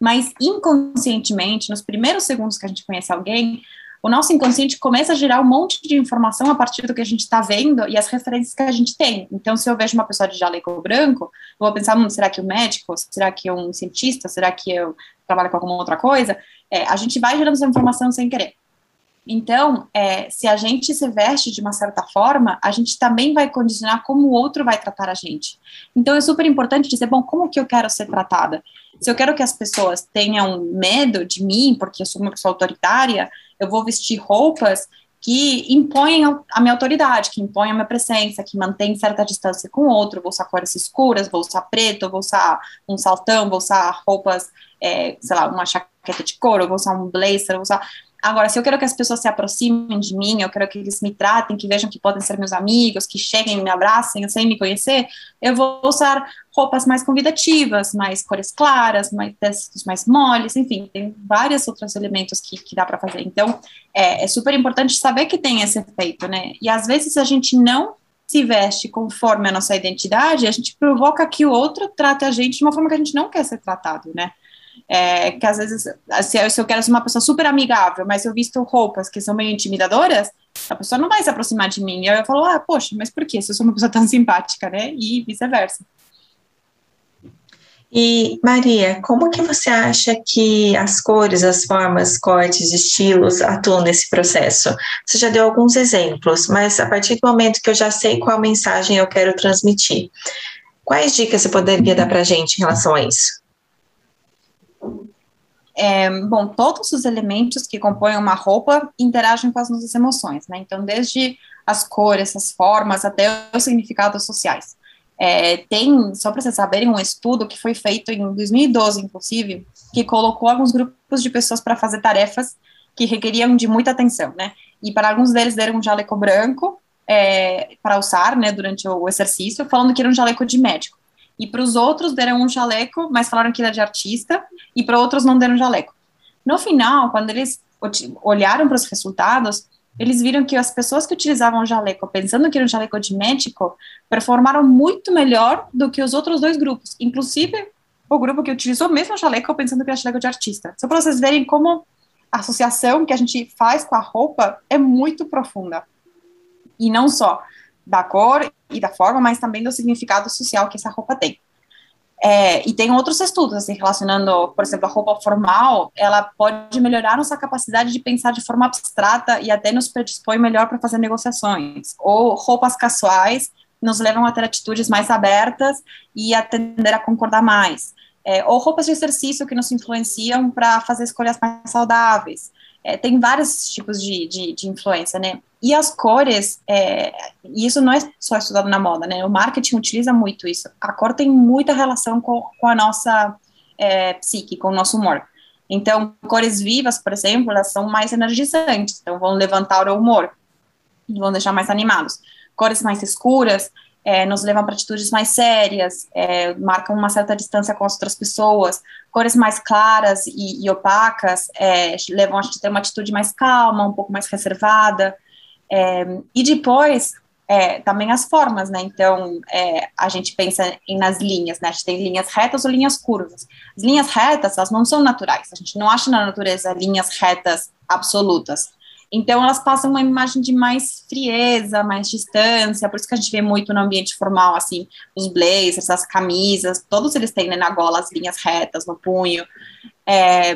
[0.01, 3.63] Mas inconscientemente, nos primeiros segundos que a gente conhece alguém,
[4.03, 7.05] o nosso inconsciente começa a gerar um monte de informação a partir do que a
[7.05, 9.29] gente está vendo e as referências que a gente tem.
[9.33, 12.41] Então, se eu vejo uma pessoa de jaleco branco, eu vou pensar, hum, será que
[12.41, 12.95] é um médico?
[12.97, 14.29] Será que é um cientista?
[14.29, 16.39] Será que eu trabalho com alguma outra coisa?
[16.71, 18.55] É, a gente vai gerando essa informação sem querer.
[19.29, 23.51] Então, é, se a gente se veste de uma certa forma, a gente também vai
[23.51, 25.59] condicionar como o outro vai tratar a gente.
[25.95, 28.64] Então, é super importante dizer, bom, como que eu quero ser tratada?
[28.99, 32.53] Se eu quero que as pessoas tenham medo de mim, porque eu sou uma pessoa
[32.53, 34.88] autoritária, eu vou vestir roupas
[35.21, 39.83] que impõem a minha autoridade, que impõem a minha presença, que mantém certa distância com
[39.83, 44.01] o outro, vou usar cores escuras, vou usar preto, vou usar um saltão, vou usar
[44.07, 44.49] roupas,
[44.81, 47.87] é, sei lá, uma jaqueta de couro, vou usar um blazer, vou usar
[48.22, 51.00] Agora, se eu quero que as pessoas se aproximem de mim, eu quero que eles
[51.00, 54.59] me tratem, que vejam que podem ser meus amigos, que cheguem, me abracem sem me
[54.59, 55.07] conhecer,
[55.40, 61.14] eu vou usar roupas mais convidativas, mais cores claras, mais tecidos mais moles, enfim, tem
[61.26, 63.20] vários outros elementos que, que dá para fazer.
[63.20, 63.61] Então,
[63.94, 66.52] é, é super importante saber que tem esse efeito, né?
[66.61, 67.94] E às vezes a gente não
[68.26, 72.59] se veste conforme a nossa identidade, a gente provoca que o outro trate a gente
[72.59, 74.33] de uma forma que a gente não quer ser tratado, né?
[74.88, 75.85] É, que às vezes,
[76.23, 79.21] se eu, se eu quero ser uma pessoa super amigável, mas eu visto roupas que
[79.21, 80.31] são meio intimidadoras,
[80.69, 82.03] a pessoa não vai se aproximar de mim.
[82.03, 83.41] E eu falo, ah, poxa, mas por que?
[83.41, 84.93] Se eu sou uma pessoa tão simpática, né?
[84.95, 85.85] E vice-versa.
[87.91, 94.11] E Maria, como que você acha que as cores, as formas, cortes, estilos atuam nesse
[94.11, 94.75] processo?
[95.07, 98.38] Você já deu alguns exemplos, mas a partir do momento que eu já sei qual
[98.38, 100.11] mensagem eu quero transmitir,
[100.85, 103.38] quais dicas você poderia dar para gente em relação a isso?
[105.77, 110.59] É, bom, todos os elementos que compõem uma roupa interagem com as nossas emoções, né?
[110.59, 114.77] Então, desde as cores, as formas, até os significados sociais.
[115.17, 120.03] É, tem, só para vocês saberem, um estudo que foi feito em 2012, inclusive, que
[120.03, 122.57] colocou alguns grupos de pessoas para fazer tarefas
[122.97, 124.53] que requeriam de muita atenção, né?
[124.83, 129.64] E para alguns deles deram um jaleco branco é, para usar, né, durante o exercício,
[129.69, 130.98] falando que era um jaleco de médico
[131.38, 134.98] e para os outros deram um jaleco, mas falaram que era de artista, e para
[134.98, 135.94] outros não deram jaleco.
[136.44, 137.62] No final, quando eles
[138.22, 142.64] olharam para os resultados, eles viram que as pessoas que utilizavam jaleco, pensando que era
[142.64, 143.77] um jaleco de médico,
[144.09, 147.68] performaram muito melhor do que os outros dois grupos, inclusive
[148.09, 150.74] o grupo que utilizou mesmo o jaleco, pensando que era jaleco de artista.
[150.79, 151.87] Só para vocês verem como
[152.31, 155.83] a associação que a gente faz com a roupa é muito profunda.
[156.79, 157.42] E não só
[157.88, 161.40] da cor e da forma, mas também do significado social que essa roupa tem.
[162.22, 167.16] É, e tem outros estudos, assim, relacionando, por exemplo, a roupa formal, ela pode melhorar
[167.16, 171.94] nossa capacidade de pensar de forma abstrata e até nos predispõe melhor para fazer negociações.
[171.98, 175.79] Ou roupas casuais nos levam a ter atitudes mais abertas
[176.14, 177.94] e a tender a concordar mais.
[178.24, 182.51] É, ou roupas de exercício que nos influenciam para fazer escolhas mais saudáveis.
[182.83, 185.40] é, tem vários tipos de, de, de, influência, né?
[185.61, 187.12] E as cores, é,
[187.44, 189.25] isso não é só estudado na moda, né?
[189.25, 190.68] O marketing utiliza muito isso.
[190.81, 193.35] A cor tem muita relação com, com a nossa
[193.77, 195.23] é, psique, com o nosso humor.
[195.68, 200.31] Então, cores vivas, por exemplo, elas são mais energizantes, então vão levantar o humor,
[201.09, 202.21] vão deixar mais animados.
[202.57, 203.71] Cores mais escuras
[204.05, 208.14] é, nos levam para atitudes mais sérias, é, marcam uma certa distância com as outras
[208.14, 208.81] pessoas.
[209.11, 213.33] Cores mais claras e, e opacas é, levam a gente a ter uma atitude mais
[213.33, 215.14] calma, um pouco mais reservada.
[215.70, 217.12] É, e depois,
[217.48, 218.81] é, também as formas, né?
[218.83, 221.68] Então, é, a gente pensa em, nas linhas, né?
[221.68, 223.46] A gente tem linhas retas ou linhas curvas.
[223.76, 225.48] As linhas retas, elas não são naturais.
[225.52, 228.68] A gente não acha na natureza linhas retas absolutas.
[229.11, 233.31] Então, elas passam uma imagem de mais frieza, mais distância, por isso que a gente
[233.33, 237.70] vê muito no ambiente formal, assim, os blazers, as camisas, todos eles têm né, na
[237.70, 239.46] gola as linhas retas, no punho,
[240.04, 240.54] é,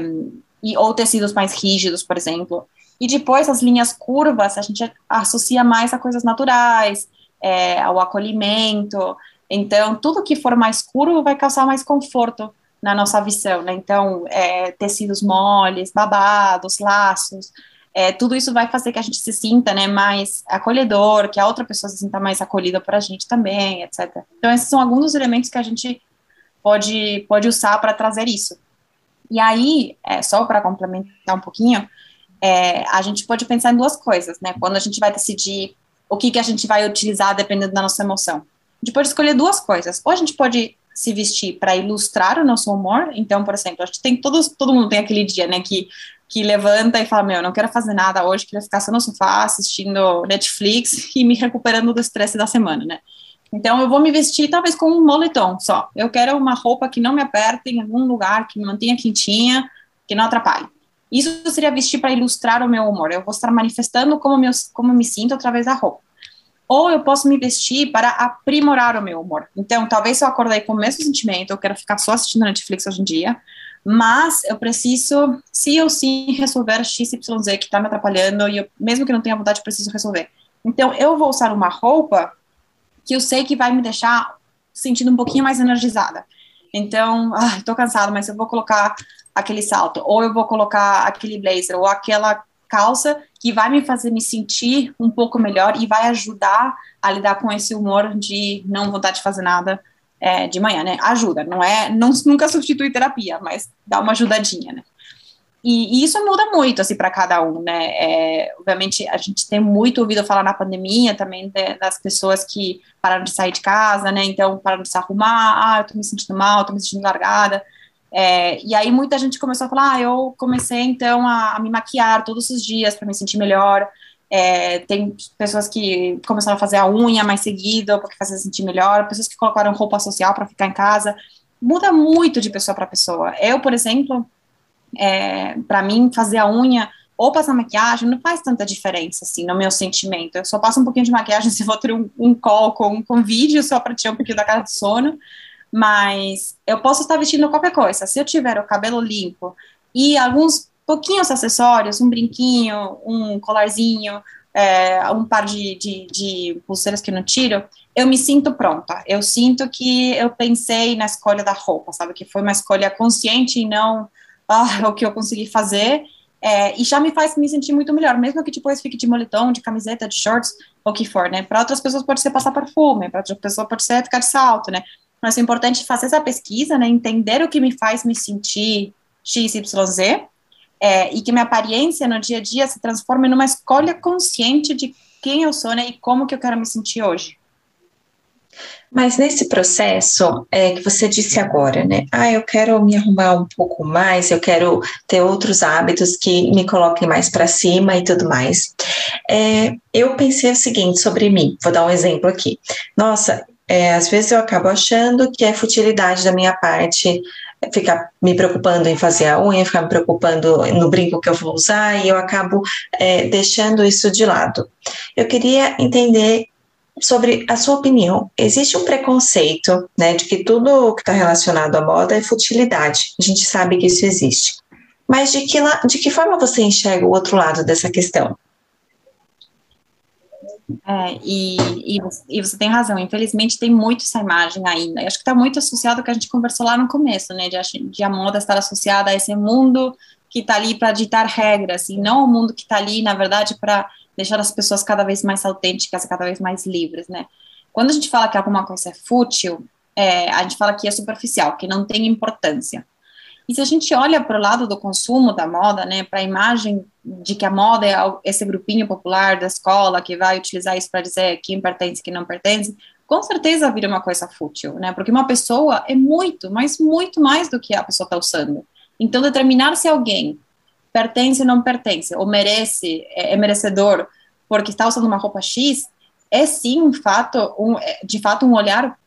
[0.63, 2.69] e, ou tecidos mais rígidos, por exemplo.
[3.03, 7.09] E depois, as linhas curvas, a gente associa mais a coisas naturais,
[7.43, 9.17] é, ao acolhimento.
[9.51, 13.73] Então, tudo que for mais curvo vai causar mais conforto na nossa visão, né?
[13.73, 17.53] Então, é, tecidos moles, babados, laços,
[17.93, 21.47] é, tudo isso vai fazer que a gente se sinta né, mais acolhedor, que a
[21.49, 24.19] outra pessoa se sinta mais acolhida por a gente também, etc.
[24.39, 26.01] Então, esses são alguns dos elementos que a gente
[26.63, 28.57] pode, pode usar para trazer isso.
[29.29, 31.89] E aí, é, só para complementar um pouquinho,
[32.43, 34.55] é, a gente pode pensar em duas coisas, né?
[34.59, 35.77] Quando a gente vai decidir
[36.09, 38.39] o que, que a gente vai utilizar dependendo da nossa emoção.
[38.39, 40.03] A gente pode escolher duas coisas.
[40.05, 43.11] Ou a gente pode se vestir para ilustrar o nosso humor.
[43.15, 45.89] Então, por exemplo, a gente tem todos, todo mundo tem aquele dia, né, que
[46.33, 49.45] que levanta e fala: Meu, não quero fazer nada hoje, queria ficar só no sofá
[49.45, 52.99] assistindo Netflix e me recuperando do estresse da semana, né?
[53.53, 55.91] Então, eu vou me vestir talvez com um moletom só.
[55.95, 59.69] Eu quero uma roupa que não me aperte em algum lugar, que me mantenha quentinha,
[60.09, 60.67] que não atrapalhe.
[61.13, 63.13] Isso seria vestir para ilustrar o meu humor.
[63.13, 66.01] Eu vou estar manifestando como, meu, como eu me sinto através da roupa.
[66.67, 69.47] Ou eu posso me vestir para aprimorar o meu humor.
[69.55, 73.03] Então, talvez eu acordei com o mesmo sentimento, eu quero ficar só assistindo Netflix hoje
[73.03, 73.37] em dia,
[73.85, 79.05] mas eu preciso, se ou sim, resolver XYZ que está me atrapalhando, e eu, mesmo
[79.05, 80.31] que não tenha vontade, eu preciso resolver.
[80.65, 82.33] Então, eu vou usar uma roupa
[83.05, 84.35] que eu sei que vai me deixar
[84.73, 86.25] sentindo um pouquinho mais energizada.
[86.73, 88.95] Então, ah, estou cansada, mas eu vou colocar
[89.35, 94.11] aquele salto, ou eu vou colocar aquele blazer, ou aquela calça que vai me fazer
[94.11, 98.91] me sentir um pouco melhor e vai ajudar a lidar com esse humor de não
[98.91, 99.79] vontade de fazer nada
[100.19, 100.97] é, de manhã, né?
[101.03, 104.83] Ajuda, não é, não, nunca substitui terapia, mas dá uma ajudadinha, né?
[105.65, 107.87] E, isso muda muito, assim, para cada um, né?
[107.95, 112.81] É, obviamente, a gente tem muito ouvido falar na pandemia também de, das pessoas que
[113.01, 114.25] pararam de sair de casa, né?
[114.25, 117.63] Então, pararam de se arrumar, ah, eu tô me sentindo mal, tô me sentindo largada.
[118.11, 121.71] É, e aí muita gente começou a falar, ah, eu comecei então a, a me
[121.71, 123.89] maquiar todos os dias para me sentir melhor.
[124.29, 129.07] É, tem pessoas que começaram a fazer a unha mais seguido, porque fazia sentir melhor,
[129.09, 131.15] pessoas que colocaram roupa social para ficar em casa.
[131.61, 133.35] Muda muito de pessoa para pessoa.
[133.41, 134.27] Eu, por exemplo,
[134.99, 139.57] é, para mim, fazer a unha ou passar maquiagem não faz tanta diferença, assim, no
[139.57, 140.37] meu sentimento.
[140.37, 143.23] Eu só passo um pouquinho de maquiagem se vou ter um, um call com, com
[143.23, 145.19] vídeo, só para tirar um pouquinho da cara de sono,
[145.71, 148.07] mas eu posso estar vestindo qualquer coisa.
[148.07, 149.57] Se eu tiver o cabelo limpo
[149.95, 157.01] e alguns pouquinhos acessórios, um brinquinho, um colarzinho, é, um par de, de, de, pulseiras
[157.01, 159.03] que eu não tiro, eu me sinto pronta.
[159.07, 162.13] Eu sinto que eu pensei na escolha da roupa, sabe?
[162.13, 164.09] Que foi uma escolha consciente e não
[164.49, 166.05] ah, o que eu consegui fazer.
[166.41, 169.53] É, e já me faz me sentir muito melhor, mesmo que depois fique de moletom,
[169.53, 170.53] de camiseta, de shorts,
[170.85, 171.43] o que for, né?
[171.43, 174.71] Para outras pessoas pode ser passar perfume, para outras pessoas pode ser ficar de salto,
[174.71, 174.83] né?
[175.23, 176.89] Mas é importante fazer essa pesquisa, né?
[176.89, 180.27] Entender o que me faz me sentir XYZ
[180.83, 184.93] é, e que minha aparência no dia a dia se transforme numa escolha consciente de
[185.23, 187.39] quem eu sou né, e como que eu quero me sentir hoje.
[188.91, 192.05] Mas nesse processo é, que você disse agora, né?
[192.13, 196.67] Ah, eu quero me arrumar um pouco mais, eu quero ter outros hábitos que me
[196.67, 198.75] coloquem mais para cima e tudo mais.
[199.31, 202.59] É, eu pensei o seguinte sobre mim, vou dar um exemplo aqui.
[202.97, 207.23] Nossa, é, às vezes eu acabo achando que é futilidade da minha parte
[207.73, 211.55] ficar me preocupando em fazer a unha, ficar me preocupando no brinco que eu vou
[211.55, 212.63] usar, e eu acabo
[212.99, 214.69] é, deixando isso de lado.
[215.17, 216.47] Eu queria entender
[217.07, 218.31] sobre a sua opinião.
[218.37, 223.15] Existe um preconceito, né, de que tudo que está relacionado à moda é futilidade.
[223.21, 224.57] A gente sabe que isso existe.
[225.07, 228.37] Mas de que, de que forma você enxerga o outro lado dessa questão?
[230.87, 231.57] É, e,
[231.97, 231.99] e,
[232.29, 235.03] e, você tem razão, infelizmente tem muito essa imagem ainda.
[235.03, 237.49] Eu acho que está muito associado ao que a gente conversou lá no começo, né?
[237.49, 237.59] De,
[237.91, 239.97] de a moda estar associada a esse mundo
[240.31, 243.55] que está ali para ditar regras, e não o mundo que está ali, na verdade,
[243.61, 243.87] para
[244.17, 247.27] deixar as pessoas cada vez mais autênticas, cada vez mais livres, né?
[247.73, 249.65] Quando a gente fala que alguma coisa é fútil,
[249.97, 252.87] é, a gente fala que é superficial, que não tem importância.
[253.49, 256.23] E se a gente olha para o lado do consumo da moda, né, para a
[256.23, 260.91] imagem de que a moda é esse grupinho popular da escola que vai utilizar isso
[260.91, 264.93] para dizer quem pertence e quem não pertence, com certeza vira uma coisa fútil, né?
[264.93, 268.65] Porque uma pessoa é muito, mas muito mais do que a pessoa está usando.
[268.99, 270.39] Então, determinar se alguém
[270.93, 274.07] pertence ou não pertence, ou merece, é, é merecedor
[274.49, 275.89] porque está usando uma roupa X,
[276.31, 278.99] é sim um fato, um, é, de fato, um olhar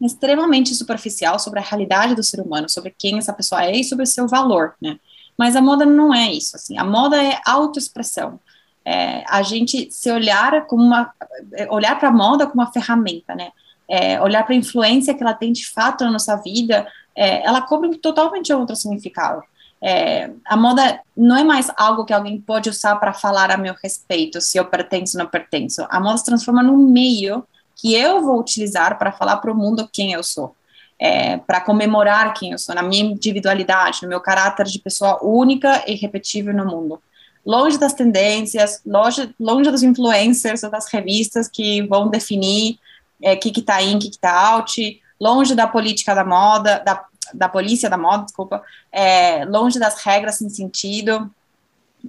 [0.00, 4.04] extremamente superficial sobre a realidade do ser humano, sobre quem essa pessoa é e sobre
[4.04, 4.98] o seu valor, né?
[5.36, 6.78] Mas a moda não é isso, assim.
[6.78, 8.40] A moda é autoexpressão.
[8.84, 11.12] É, a gente se olhar como uma,
[11.52, 13.50] é, olhar para a moda como uma ferramenta, né?
[13.86, 17.62] É, olhar para a influência que ela tem de fato na nossa vida, é, ela
[17.62, 19.42] cobre totalmente outro significado.
[19.80, 23.74] É, a moda não é mais algo que alguém pode usar para falar a meu
[23.82, 25.86] respeito, se eu pertenço ou não pertenço.
[25.88, 27.44] A moda se transforma num meio
[27.76, 30.54] que eu vou utilizar para falar para o mundo quem eu sou,
[30.98, 35.84] é, para comemorar quem eu sou, na minha individualidade, no meu caráter de pessoa única
[35.86, 37.00] e repetível no mundo.
[37.46, 42.78] Longe das tendências, longe, longe dos influencers ou das revistas que vão definir
[43.22, 47.04] o é, que está in, o que está out, longe da política da moda, da,
[47.34, 51.30] da polícia da moda, desculpa, é, longe das regras sem sentido.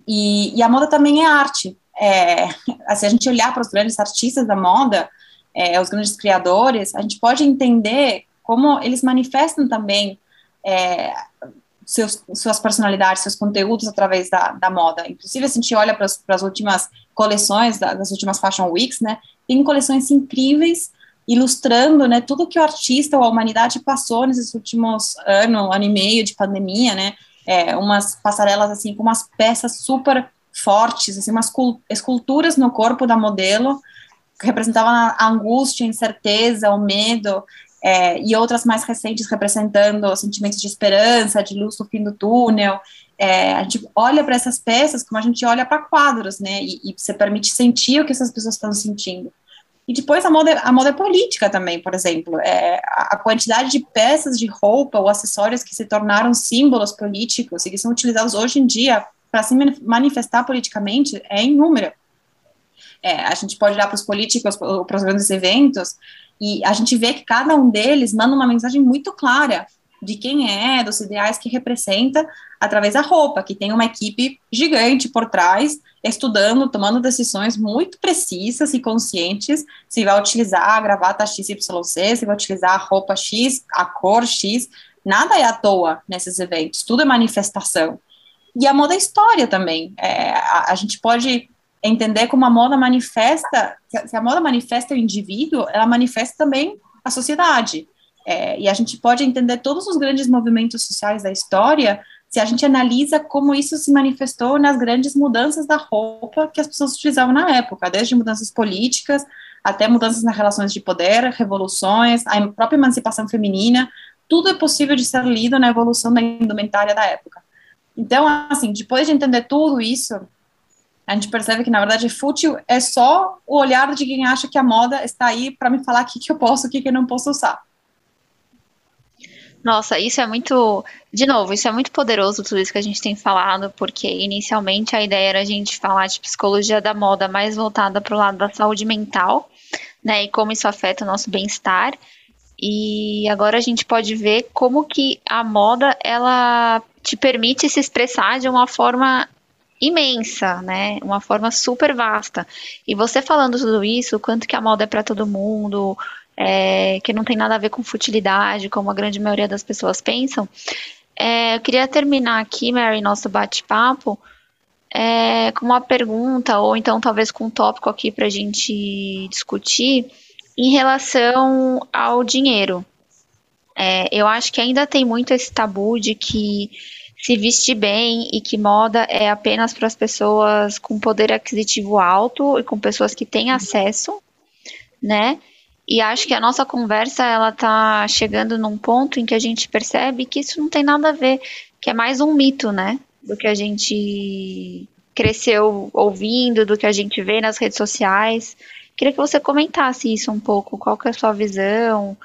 [0.07, 1.78] E, e, a moda também é arte.
[1.99, 2.47] É,
[2.95, 5.09] se a gente olhar para os grandes artistas da moda,
[5.53, 10.20] é, os grandes criadores, a gente pode entender como eles manifestam também
[10.65, 11.13] é,
[11.86, 15.09] seus, suas personalidades, seus conteúdos através da, da moda.
[15.09, 19.17] Inclusive, se a gente olha para as últimas coleções, da, das últimas Fashion Weeks, né,
[19.47, 20.91] tem coleções incríveis
[21.30, 25.89] ilustrando, né, tudo que o artista ou a humanidade passou nesses últimos ano, ano e
[25.89, 27.13] meio de pandemia, né,
[27.45, 31.51] é, umas passarelas, assim, com umas peças super fortes, assim, umas
[31.88, 33.80] esculturas no corpo da modelo,
[34.39, 37.43] que representavam a angústia, a incerteza, o medo,
[37.84, 42.80] é, e outras mais recentes representando sentimentos de esperança, de luz no fim do túnel.
[43.17, 46.61] É, a gente olha para essas peças como a gente olha para quadros, né?
[46.63, 49.32] E, e você permite sentir o que essas pessoas estão sentindo.
[49.89, 52.39] E depois a moda, a moda é política também, por exemplo.
[52.41, 57.71] É, a quantidade de peças de roupa ou acessórios que se tornaram símbolos políticos e
[57.71, 61.95] que são utilizados hoje em dia para se manifestar politicamente é inúmera.
[63.01, 65.95] É, a gente pode olhar para os políticos, para os grandes eventos,
[66.39, 69.65] e a gente vê que cada um deles manda uma mensagem muito clara
[70.01, 72.27] de quem é, dos ideais que representa
[72.59, 78.73] através da roupa, que tem uma equipe gigante por trás, estudando, tomando decisões muito precisas
[78.73, 83.85] e conscientes, se vai utilizar a gravata XYC, se vai utilizar a roupa X, a
[83.85, 84.69] cor X,
[85.05, 87.99] nada é à toa nesses eventos, tudo é manifestação.
[88.55, 91.49] E a moda é história também, é, a, a gente pode
[91.81, 97.09] entender como a moda manifesta, se a moda manifesta o indivíduo, ela manifesta também a
[97.09, 97.87] sociedade.
[98.28, 102.45] É, e a gente pode entender todos os grandes movimentos sociais da história se a
[102.45, 107.34] gente analisa como isso se manifestou nas grandes mudanças da roupa que as pessoas utilizavam
[107.34, 109.26] na época, desde mudanças políticas
[109.63, 113.89] até mudanças nas relações de poder, revoluções, a própria emancipação feminina,
[114.28, 117.41] tudo é possível de ser lido na evolução da indumentária da época.
[117.97, 120.15] Então, assim, depois de entender tudo isso,
[121.05, 124.57] a gente percebe que, na verdade, fútil é só o olhar de quem acha que
[124.57, 126.88] a moda está aí para me falar o que, que eu posso, o que, que
[126.88, 127.59] eu não posso usar.
[129.64, 130.86] Nossa, isso é muito.
[131.12, 134.95] De novo, isso é muito poderoso, tudo isso que a gente tem falado, porque inicialmente
[134.95, 138.38] a ideia era a gente falar de psicologia da moda mais voltada para o lado
[138.38, 139.49] da saúde mental,
[140.03, 140.24] né?
[140.24, 141.93] E como isso afeta o nosso bem-estar.
[142.62, 148.39] E agora a gente pode ver como que a moda ela te permite se expressar
[148.39, 149.28] de uma forma
[149.82, 150.99] imensa, né?
[151.01, 152.45] Uma forma super vasta.
[152.88, 155.97] E você falando tudo isso, quanto que a moda é para todo mundo,
[156.41, 159.99] é, que não tem nada a ver com futilidade, como a grande maioria das pessoas
[159.99, 160.47] pensam.
[161.13, 164.17] É, eu queria terminar aqui, Mary, nosso bate-papo,
[164.89, 170.05] é, com uma pergunta, ou então talvez com um tópico aqui para a gente discutir,
[170.57, 172.85] em relação ao dinheiro.
[173.77, 176.71] É, eu acho que ainda tem muito esse tabu de que
[177.21, 182.57] se vestir bem e que moda é apenas para as pessoas com poder aquisitivo alto
[182.57, 184.21] e com pessoas que têm acesso,
[185.03, 185.37] né?
[185.89, 189.67] E acho que a nossa conversa ela tá chegando num ponto em que a gente
[189.67, 191.41] percebe que isso não tem nada a ver,
[191.81, 192.99] que é mais um mito, né?
[193.23, 198.55] Do que a gente cresceu ouvindo, do que a gente vê nas redes sociais.
[198.95, 202.15] Queria que você comentasse isso um pouco, qual que é a sua visão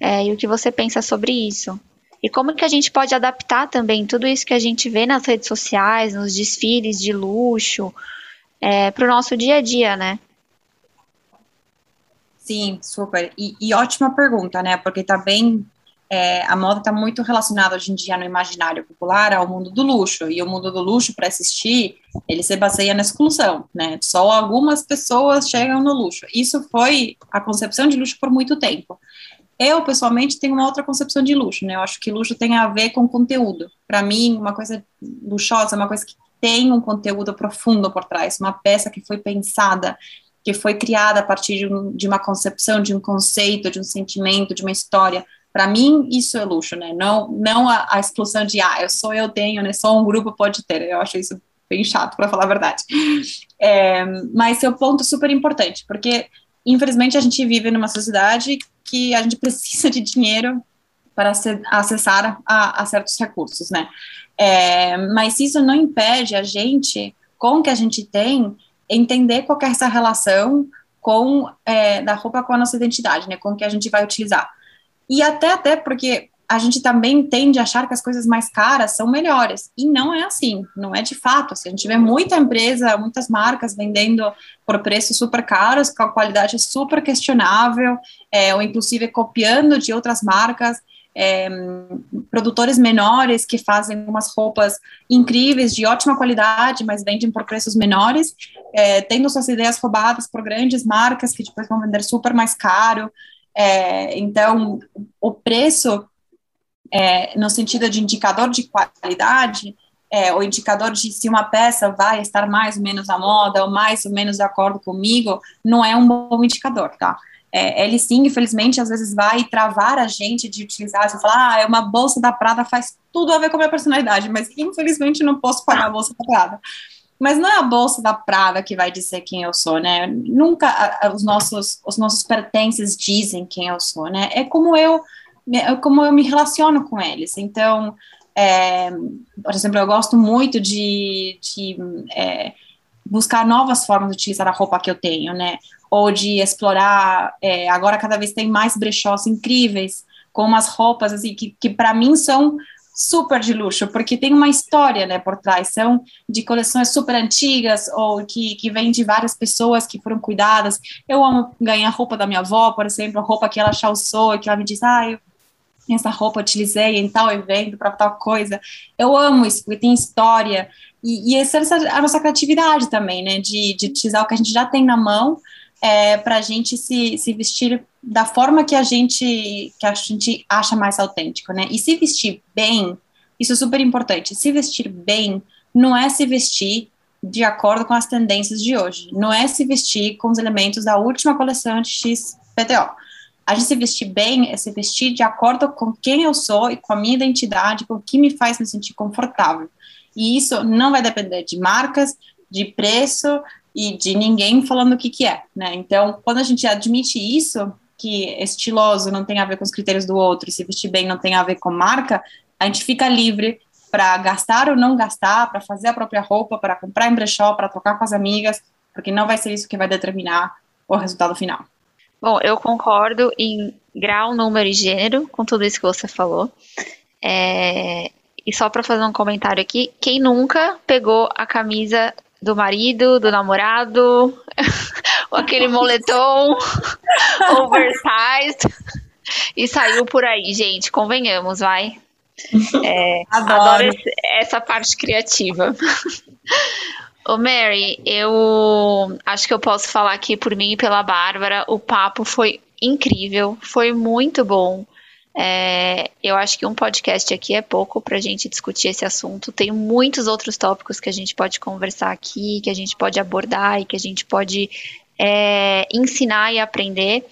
[0.00, 1.78] é, e o que você pensa sobre isso.
[2.20, 5.24] E como que a gente pode adaptar também tudo isso que a gente vê nas
[5.24, 7.94] redes sociais, nos desfiles de luxo,
[8.60, 10.18] é, para o nosso dia a dia, né?
[12.42, 13.32] Sim, super.
[13.38, 14.76] E, e ótima pergunta, né?
[14.76, 15.64] Porque tá bem
[16.10, 19.82] é, a moda está muito relacionada hoje em dia no imaginário popular ao mundo do
[19.82, 21.96] luxo, e o mundo do luxo, para assistir,
[22.28, 23.98] ele se baseia na exclusão, né?
[24.02, 26.26] Só algumas pessoas chegam no luxo.
[26.34, 28.98] Isso foi a concepção de luxo por muito tempo.
[29.58, 31.76] Eu, pessoalmente, tenho uma outra concepção de luxo, né?
[31.76, 33.70] Eu acho que luxo tem a ver com conteúdo.
[33.86, 38.38] Para mim, uma coisa luxuosa é uma coisa que tem um conteúdo profundo por trás,
[38.40, 39.96] uma peça que foi pensada,
[40.44, 43.84] que foi criada a partir de, um, de uma concepção, de um conceito, de um
[43.84, 46.94] sentimento, de uma história para mim, isso é luxo, né?
[46.94, 49.72] Não, não a, a, exclusão de, ah, eu sou eu tenho, né?
[49.72, 50.80] Só um grupo pode ter.
[50.80, 52.82] Eu acho isso bem chato, para falar a verdade.
[53.60, 56.26] É, mas um ponto super importante, porque,
[56.66, 60.62] infelizmente, a gente vive numa sociedade que a gente precisa de dinheiro
[61.14, 61.32] para
[61.70, 63.88] acessar a, a certos recursos, né?
[64.36, 68.56] É, mas isso não impede a gente, com o que a gente tem,
[68.94, 70.66] entender qual é essa relação
[71.00, 73.36] com é, da roupa com a nossa identidade, né?
[73.36, 74.50] Com o que a gente vai utilizar.
[75.10, 78.94] E até, até porque a gente também tende a achar que as coisas mais caras
[78.94, 79.70] são melhores.
[79.76, 81.54] E não é assim, não é de fato.
[81.54, 84.30] Assim, a gente vê muita empresa, muitas marcas vendendo
[84.66, 87.96] por preços super caros, com a qualidade super questionável,
[88.30, 90.76] é, ou inclusive copiando de outras marcas,
[91.14, 91.48] é,
[92.30, 94.78] produtores menores que fazem umas roupas
[95.10, 98.34] incríveis, de ótima qualidade, mas vendem por preços menores,
[98.74, 103.12] é, tendo suas ideias roubadas por grandes marcas que depois vão vender super mais caro.
[103.54, 104.78] É, então,
[105.20, 106.04] o preço,
[106.90, 109.74] é, no sentido de indicador de qualidade,
[110.10, 113.70] é, o indicador de se uma peça vai estar mais ou menos à moda ou
[113.70, 117.16] mais ou menos de acordo comigo, não é um bom indicador, tá?
[117.52, 121.60] É, ele sim, infelizmente, às vezes vai travar a gente de utilizar, você fala, ah,
[121.60, 125.22] é uma bolsa da Prada, faz tudo a ver com a minha personalidade, mas infelizmente
[125.22, 126.60] não posso pagar a bolsa da Prada.
[127.20, 130.06] Mas não é a bolsa da Prada que vai dizer quem eu sou, né?
[130.08, 134.30] Nunca os nossos, os nossos pertences dizem quem eu sou, né?
[134.32, 135.00] É como eu,
[135.52, 137.36] é como eu me relaciono com eles.
[137.36, 137.94] Então,
[138.34, 138.90] é,
[139.44, 141.76] por exemplo, eu gosto muito de, de
[142.12, 142.54] é,
[143.04, 145.58] buscar novas formas de utilizar a roupa que eu tenho, né?
[145.94, 147.34] Ou de explorar.
[147.42, 151.92] É, agora, cada vez tem mais brechós incríveis, com umas roupas assim que, que para
[151.92, 152.56] mim são
[152.94, 157.88] super de luxo, porque tem uma história, né, por trás, são de coleções super antigas,
[157.94, 160.78] ou que, que vem de várias pessoas que foram cuidadas,
[161.08, 164.48] eu amo ganhar roupa da minha avó, por exemplo, a roupa que ela calçou, que
[164.48, 165.18] ela me diz, ah, eu,
[165.90, 168.60] essa roupa utilizei em tal evento, para tal coisa,
[168.98, 170.68] eu amo isso, porque tem história,
[171.02, 174.36] e, e essa é a nossa criatividade também, né, de, de utilizar o que a
[174.36, 175.38] gente já tem na mão,
[175.82, 180.46] é, para a gente se, se vestir da forma que a gente que a gente
[180.48, 181.66] acha mais autêntico, né?
[181.70, 182.96] E se vestir bem,
[183.38, 184.34] isso é super importante.
[184.34, 185.42] Se vestir bem
[185.74, 186.88] não é se vestir
[187.22, 190.98] de acordo com as tendências de hoje, não é se vestir com os elementos da
[190.98, 192.90] última coleção de XPTO.
[193.44, 196.76] A gente se vestir bem é se vestir de acordo com quem eu sou e
[196.76, 199.68] com a minha identidade, com o que me faz me sentir confortável.
[200.16, 202.16] E isso não vai depender de marcas,
[202.50, 203.40] de preço,
[203.74, 205.74] e de ninguém falando o que, que é, né?
[205.74, 210.04] Então, quando a gente admite isso, que estiloso não tem a ver com os critérios
[210.04, 212.22] do outro, se vestir bem não tem a ver com marca,
[212.58, 213.60] a gente fica livre
[213.90, 217.68] para gastar ou não gastar, para fazer a própria roupa, para comprar em brechó, para
[217.68, 218.62] trocar com as amigas,
[218.94, 220.54] porque não vai ser isso que vai determinar
[220.88, 221.64] o resultado final.
[222.20, 226.50] Bom, eu concordo em grau, número e gênero com tudo isso que você falou.
[227.22, 228.10] É...
[228.44, 232.12] E só para fazer um comentário aqui, quem nunca pegou a camisa
[232.42, 234.36] do marido, do namorado,
[235.30, 236.58] aquele moletom
[237.60, 238.68] oversized
[239.56, 240.90] e saiu por aí, gente.
[240.90, 241.96] Convenhamos, vai.
[242.84, 245.74] É, adoro, adoro esse, essa parte criativa.
[247.24, 251.64] Ô Mary, eu acho que eu posso falar aqui por mim e pela Bárbara.
[251.68, 254.84] O papo foi incrível, foi muito bom.
[255.34, 259.50] É, eu acho que um podcast aqui é pouco para a gente discutir esse assunto.
[259.50, 263.80] Tem muitos outros tópicos que a gente pode conversar aqui, que a gente pode abordar
[263.80, 264.68] e que a gente pode
[265.18, 267.24] é, ensinar e aprender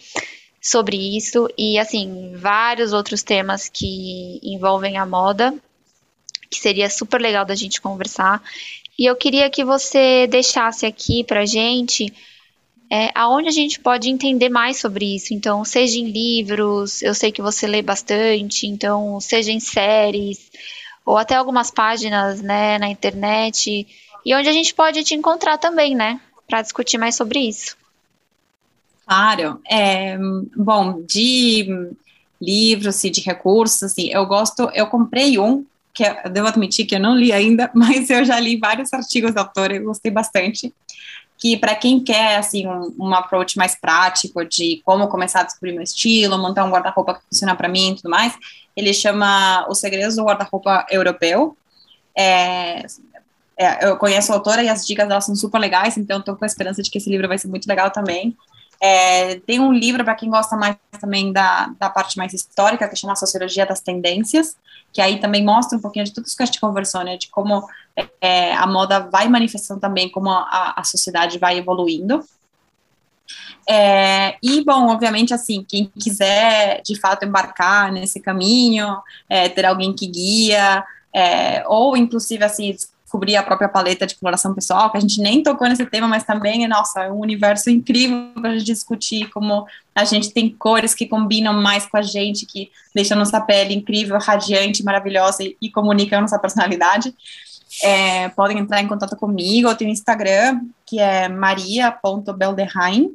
[0.61, 1.49] sobre isso.
[1.57, 5.55] E, assim, vários outros temas que envolvem a moda,
[6.51, 8.43] que seria super legal da gente conversar.
[8.99, 12.13] E eu queria que você deixasse aqui para gente
[12.91, 15.33] é, aonde a gente pode entender mais sobre isso.
[15.33, 20.51] Então, seja em livros, eu sei que você lê bastante, então, seja em séries,
[21.07, 23.87] ou até algumas páginas né, na internet,
[24.27, 26.21] e onde a gente pode te encontrar também, né?
[26.49, 27.77] Para discutir mais sobre isso.
[29.07, 29.61] Claro.
[29.69, 30.19] É,
[30.57, 31.69] bom, de
[32.41, 36.95] livros e de recursos, assim, eu gosto, eu comprei um, que eu devo admitir que
[36.95, 40.73] eu não li ainda, mas eu já li vários artigos da autora, eu gostei bastante,
[41.41, 45.73] que para quem quer, assim, um, um approach mais prático de como começar a descobrir
[45.73, 48.35] meu estilo, montar um guarda-roupa que funciona para mim e tudo mais,
[48.77, 51.57] ele chama Os Segredos do Guarda-Roupa Europeu,
[52.17, 52.85] é,
[53.57, 56.45] é, eu conheço a autora e as dicas dela são super legais, então estou com
[56.45, 58.37] a esperança de que esse livro vai ser muito legal também.
[58.81, 62.97] É, tem um livro para quem gosta mais também da, da parte mais histórica, que
[62.97, 64.57] chama Sociologia das Tendências,
[64.93, 67.29] que aí também mostra um pouquinho de tudo isso que a gente conversou, né, de
[67.29, 67.67] como
[68.21, 72.25] é, a moda vai manifestando também como a, a sociedade vai evoluindo.
[73.69, 79.93] É, e, bom, obviamente, assim, quem quiser de fato embarcar nesse caminho, é, ter alguém
[79.93, 80.85] que guia,
[81.15, 82.75] é, ou inclusive, assim,
[83.11, 86.23] descobrir a própria paleta de coloração pessoal, que a gente nem tocou nesse tema, mas
[86.23, 90.95] também, nossa, é um universo incrível para a gente discutir como a gente tem cores
[90.95, 95.69] que combinam mais com a gente, que deixam nossa pele incrível, radiante, maravilhosa e, e
[95.69, 97.13] comunicam nossa personalidade.
[97.83, 103.11] É, podem entrar em contato comigo, eu tenho Instagram, que é maria.belderrain,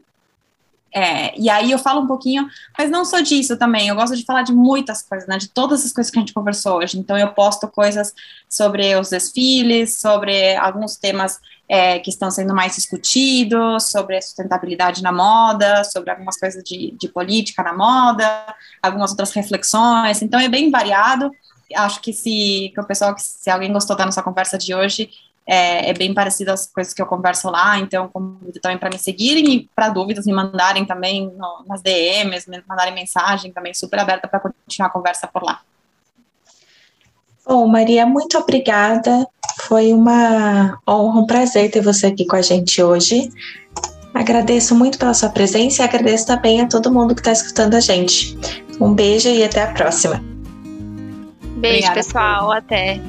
[0.95, 2.47] é, e aí eu falo um pouquinho,
[2.79, 5.85] mas não só disso também, eu gosto de falar de muitas coisas, né, de todas
[5.85, 6.97] as coisas que a gente conversou hoje.
[6.97, 8.13] Então eu posto coisas
[8.49, 11.37] sobre os desfiles, sobre alguns temas
[11.67, 16.95] é, que estão sendo mais discutidos, sobre a sustentabilidade na moda, sobre algumas coisas de,
[16.97, 20.21] de política na moda, algumas outras reflexões.
[20.21, 21.29] Então é bem variado.
[21.75, 25.09] Acho que se que o pessoal, se alguém gostou da nossa conversa de hoje,
[25.47, 28.97] é, é, bem parecido às coisas que eu converso lá, então convido também para me
[28.97, 33.99] seguirem e para dúvidas me mandarem também no, nas DMs, me mandarem mensagem também, super
[33.99, 35.61] aberta para continuar a conversa por lá.
[37.47, 39.27] Bom, Maria, muito obrigada.
[39.67, 43.29] Foi uma honra, um prazer ter você aqui com a gente hoje.
[44.15, 47.79] Agradeço muito pela sua presença e agradeço também a todo mundo que está escutando a
[47.79, 48.35] gente.
[48.79, 50.23] Um beijo e até a próxima.
[51.57, 52.51] Beijo, Obrigada, pessoal.
[52.51, 52.99] Até.